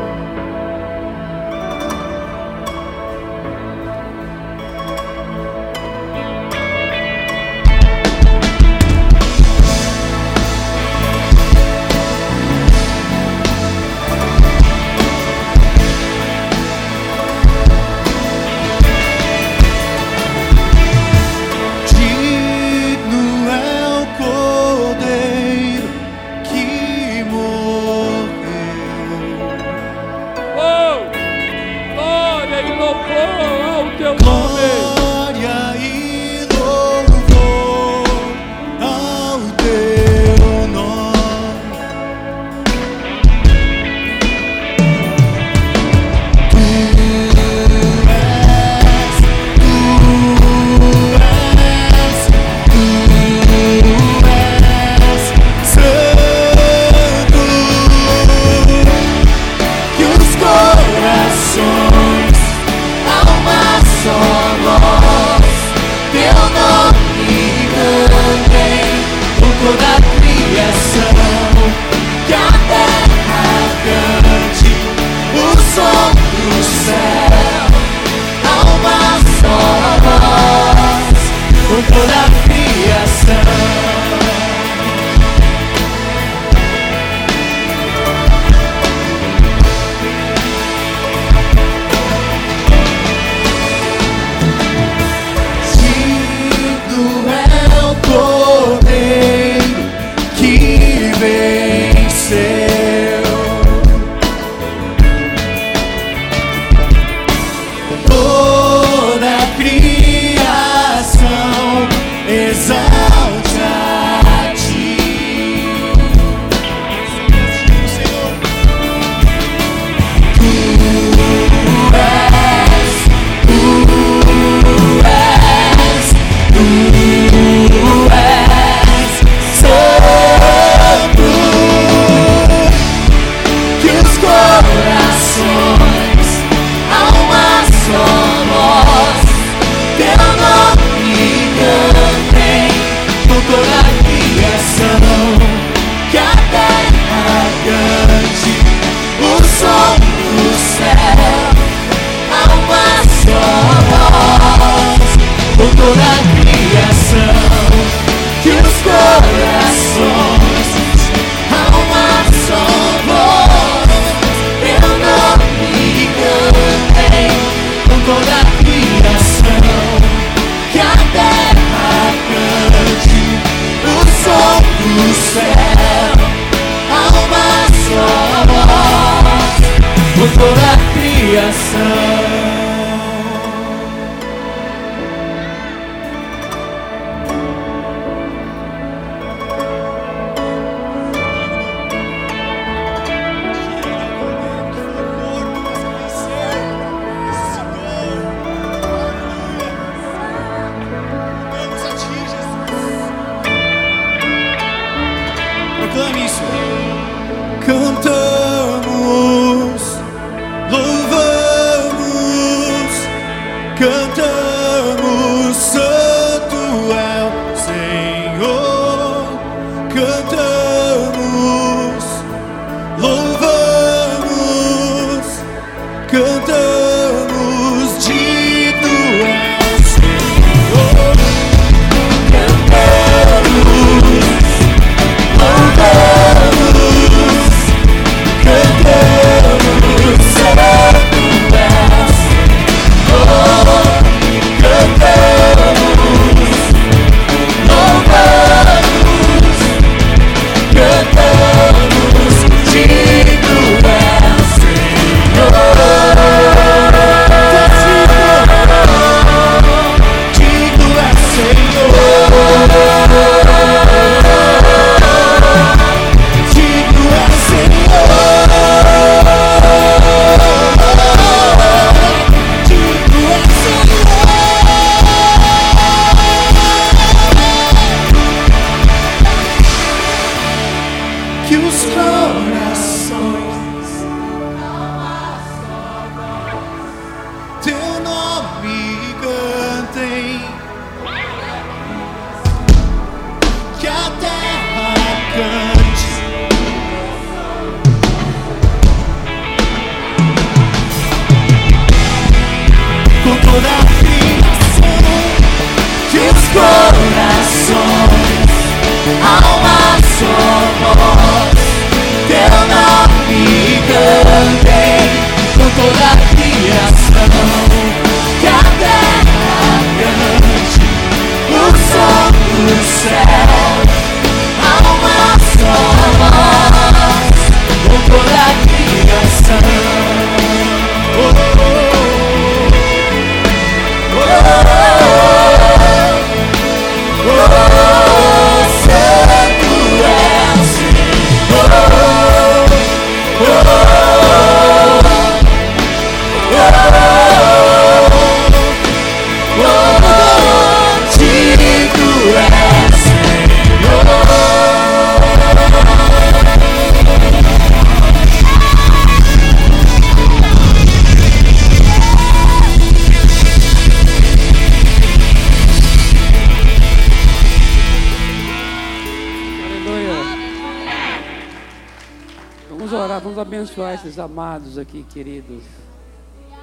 [374.77, 375.62] Amados aqui, queridos.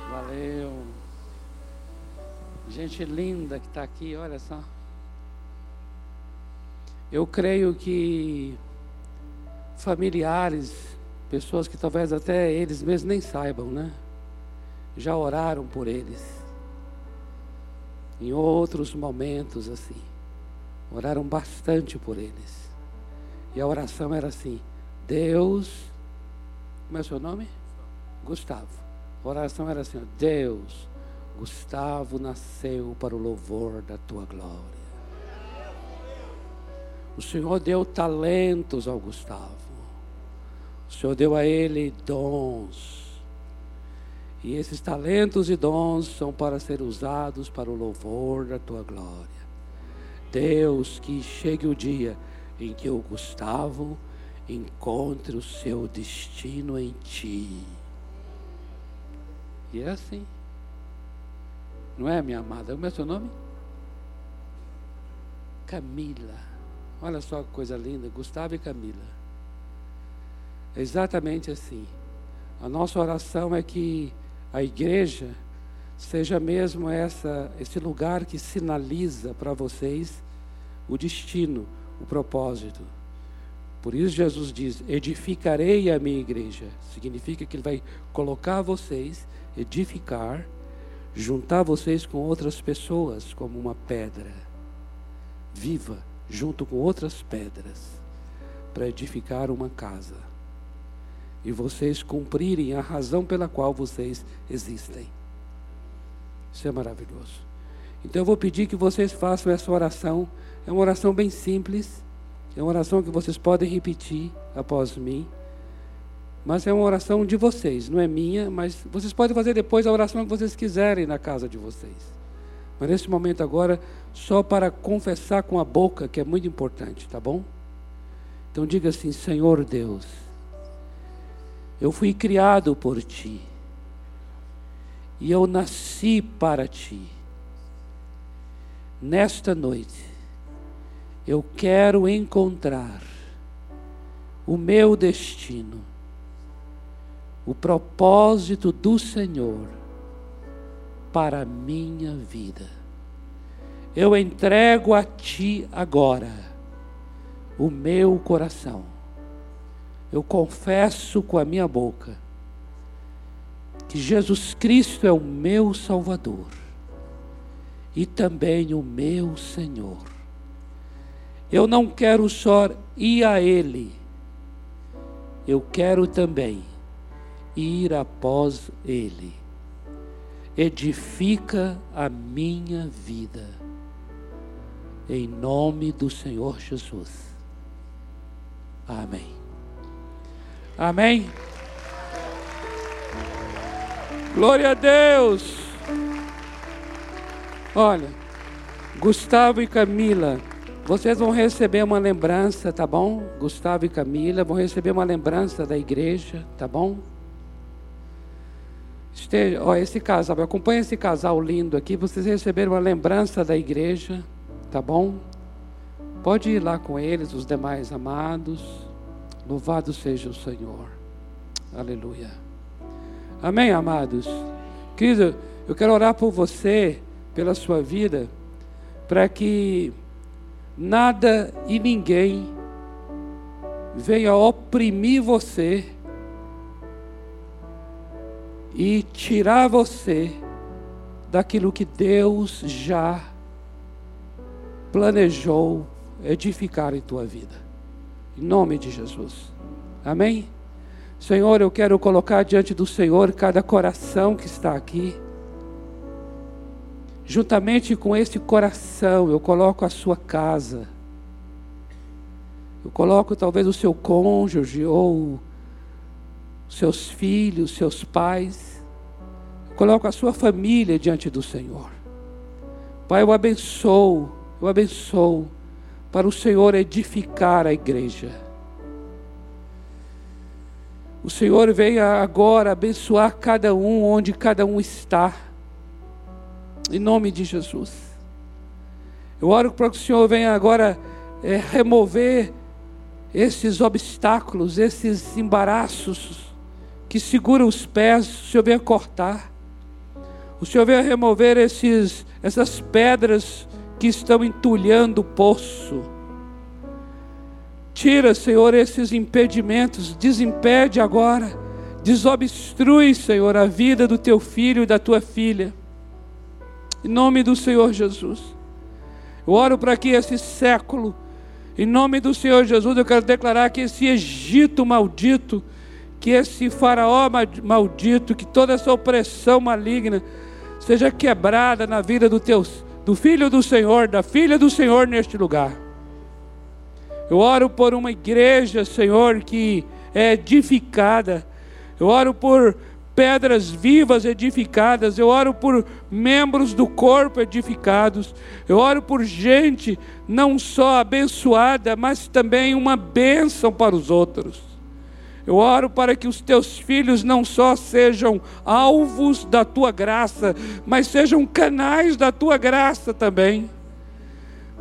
[0.09, 0.83] Valeu.
[2.69, 4.59] Gente linda que está aqui, olha só.
[7.11, 8.57] Eu creio que
[9.77, 10.73] familiares,
[11.29, 13.91] pessoas que talvez até eles mesmos nem saibam, né?
[14.95, 16.23] Já oraram por eles.
[18.21, 20.01] Em outros momentos assim.
[20.91, 22.69] Oraram bastante por eles.
[23.55, 24.59] E a oração era assim:
[25.07, 25.69] Deus,
[26.87, 27.47] como é o seu nome?
[28.23, 28.83] Gustavo.
[29.23, 30.87] A oração era assim: Deus,
[31.37, 34.83] Gustavo nasceu para o louvor da tua glória.
[37.17, 39.73] O Senhor deu talentos ao Gustavo.
[40.89, 43.03] O Senhor deu a ele dons.
[44.43, 49.43] E esses talentos e dons são para ser usados para o louvor da tua glória.
[50.31, 52.17] Deus, que chegue o dia
[52.59, 53.97] em que o Gustavo
[54.49, 57.63] encontre o seu destino em ti.
[59.73, 60.25] E é assim.
[61.97, 62.73] Não é, minha amada?
[62.73, 63.29] Como é seu nome?
[65.65, 66.37] Camila.
[67.01, 69.03] Olha só que coisa linda, Gustavo e Camila.
[70.75, 71.85] É exatamente assim.
[72.61, 74.13] A nossa oração é que
[74.53, 75.31] a igreja
[75.97, 80.23] seja mesmo essa, esse lugar que sinaliza para vocês
[80.87, 81.67] o destino,
[81.99, 82.81] o propósito.
[83.83, 86.65] Por isso Jesus diz: edificarei a minha igreja.
[86.93, 89.27] Significa que Ele vai colocar vocês,
[89.57, 90.47] edificar,
[91.13, 94.31] juntar vocês com outras pessoas, como uma pedra
[95.53, 98.01] viva, junto com outras pedras,
[98.73, 100.15] para edificar uma casa.
[101.43, 105.09] E vocês cumprirem a razão pela qual vocês existem.
[106.53, 107.41] Isso é maravilhoso.
[108.05, 110.25] Então eu vou pedir que vocês façam essa oração.
[110.65, 112.01] É uma oração bem simples.
[112.55, 115.27] É uma oração que vocês podem repetir após mim.
[116.45, 119.91] Mas é uma oração de vocês, não é minha, mas vocês podem fazer depois a
[119.91, 121.95] oração que vocês quiserem na casa de vocês.
[122.79, 123.79] Mas nesse momento agora,
[124.13, 127.43] só para confessar com a boca, que é muito importante, tá bom?
[128.51, 130.05] Então diga assim: Senhor Deus,
[131.79, 133.39] eu fui criado por ti,
[135.19, 137.01] e eu nasci para ti.
[139.01, 140.12] Nesta noite,
[141.25, 143.01] eu quero encontrar
[144.45, 145.79] o meu destino,
[147.45, 149.67] o propósito do Senhor
[151.13, 152.67] para a minha vida.
[153.95, 156.31] Eu entrego a Ti agora
[157.57, 158.83] o meu coração.
[160.11, 162.17] Eu confesso com a minha boca
[163.87, 166.47] que Jesus Cristo é o meu Salvador
[167.95, 170.12] e também o meu Senhor.
[171.51, 173.93] Eu não quero só ir a Ele,
[175.47, 176.63] eu quero também
[177.55, 179.33] ir após Ele.
[180.55, 183.49] Edifica a minha vida,
[185.09, 187.33] em nome do Senhor Jesus.
[188.87, 189.27] Amém.
[190.77, 191.29] Amém.
[194.35, 195.55] Glória a Deus.
[197.75, 198.09] Olha,
[198.99, 200.39] Gustavo e Camila,
[200.85, 203.23] vocês vão receber uma lembrança, tá bom?
[203.39, 206.97] Gustavo e Camila vão receber uma lembrança da igreja, tá bom?
[209.15, 214.23] Este, ó, esse casal, acompanha esse casal lindo aqui, vocês receberam uma lembrança da igreja,
[214.69, 215.15] tá bom?
[216.21, 218.61] Pode ir lá com eles, os demais amados.
[219.47, 220.87] Louvado seja o Senhor.
[221.75, 222.31] Aleluia.
[223.41, 224.27] Amém, amados?
[224.97, 226.99] Querido, Eu quero orar por você,
[227.33, 228.27] pela sua vida,
[229.07, 229.93] para que
[230.77, 232.47] nada e ninguém
[233.95, 235.85] venha oprimir você
[238.73, 240.31] e tirar você
[241.31, 243.21] daquilo que Deus já
[244.91, 245.87] planejou
[246.23, 247.55] edificar em tua vida.
[248.37, 249.51] Em nome de Jesus.
[250.03, 250.47] Amém?
[251.19, 255.15] Senhor, eu quero colocar diante do Senhor cada coração que está aqui.
[257.25, 260.87] Juntamente com esse coração, eu coloco a sua casa.
[262.83, 265.39] Eu coloco talvez o seu cônjuge ou
[266.67, 268.83] seus filhos, seus pais.
[269.69, 271.89] Eu coloco a sua família diante do Senhor.
[273.07, 274.29] Pai, eu abençoo,
[274.61, 275.47] eu abençoo
[276.11, 278.31] para o Senhor edificar a igreja.
[281.23, 285.33] O Senhor venha agora abençoar cada um onde cada um está.
[286.91, 287.91] Em nome de Jesus.
[289.41, 290.97] Eu oro para que o Senhor venha agora
[291.43, 292.53] é, remover
[293.33, 296.53] esses obstáculos, esses embaraços
[297.09, 299.51] que seguram os pés, o Senhor venha cortar.
[300.59, 303.67] O Senhor venha remover esses, essas pedras
[303.99, 306.01] que estão entulhando o poço.
[307.93, 311.51] Tira, Senhor, esses impedimentos, desimpede agora,
[312.03, 315.73] desobstrui, Senhor, a vida do teu filho e da tua filha.
[317.03, 318.39] Em nome do Senhor Jesus.
[319.45, 321.13] Eu oro para que esse século,
[321.77, 325.61] em nome do Senhor Jesus, eu quero declarar que esse Egito maldito,
[326.19, 327.29] que esse Faraó
[327.61, 330.23] maldito, que toda essa opressão maligna
[330.79, 332.65] seja quebrada na vida do, teu,
[333.05, 335.73] do filho do Senhor, da filha do Senhor neste lugar.
[337.29, 339.83] Eu oro por uma igreja, Senhor, que
[340.13, 341.45] é edificada.
[341.99, 342.75] Eu oro por
[343.15, 348.33] pedras vivas edificadas, eu oro por membros do corpo edificados,
[348.67, 349.97] eu oro por gente
[350.27, 354.61] não só abençoada, mas também uma bênção para os outros.
[355.45, 360.55] Eu oro para que os teus filhos não só sejam alvos da tua graça,
[360.85, 363.69] mas sejam canais da tua graça também.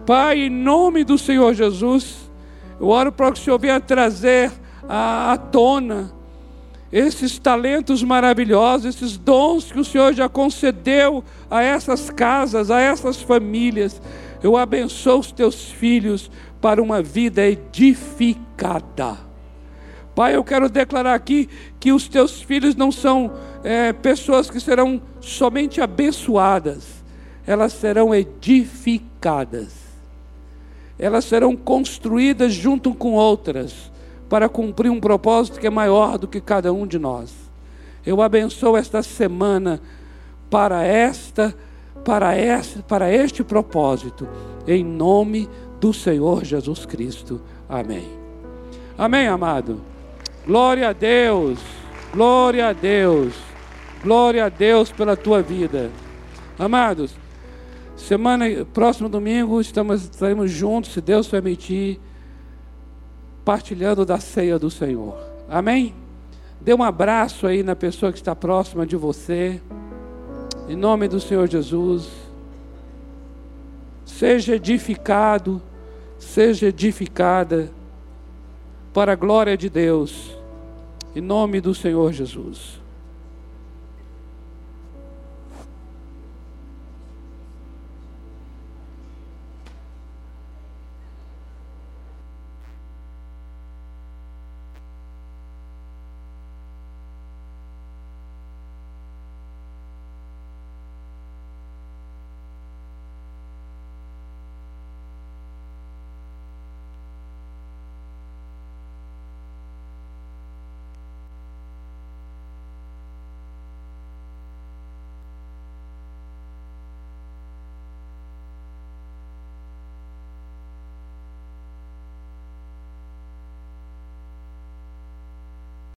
[0.07, 2.31] Pai, em nome do Senhor Jesus,
[2.81, 4.53] eu oro para que o Senhor venha trazer
[4.89, 6.22] à tona
[6.93, 13.23] esses talentos maravilhosos, esses dons que o Senhor já concedeu a essas casas, a essas
[13.23, 14.01] famílias.
[14.43, 16.31] Eu abençoo os teus filhos
[16.61, 19.19] para uma vida edificada.
[20.15, 21.49] Pai, eu quero declarar aqui
[21.81, 23.33] que os teus filhos não são
[23.65, 27.03] é, pessoas que serão somente abençoadas,
[27.47, 29.73] elas serão edificadas,
[30.99, 33.92] elas serão construídas junto com outras
[34.33, 37.35] para cumprir um propósito que é maior do que cada um de nós.
[38.03, 39.79] Eu abençoo esta semana
[40.49, 41.55] para esta,
[42.03, 44.27] para esta, para este propósito,
[44.67, 47.43] em nome do Senhor Jesus Cristo.
[47.69, 48.09] Amém.
[48.97, 49.83] Amém, amado.
[50.47, 51.59] Glória a Deus.
[52.11, 53.35] Glória a Deus.
[54.03, 55.91] Glória a Deus pela tua vida.
[56.59, 57.15] Amados,
[57.97, 62.01] semana próximo domingo estamos estaremos juntos, se Deus permitir
[63.45, 65.17] partilhando da ceia do Senhor.
[65.49, 65.95] Amém?
[66.61, 69.61] Dê um abraço aí na pessoa que está próxima de você.
[70.69, 72.09] Em nome do Senhor Jesus.
[74.05, 75.61] Seja edificado,
[76.19, 77.71] seja edificada
[78.93, 80.37] para a glória de Deus.
[81.15, 82.82] Em nome do Senhor Jesus.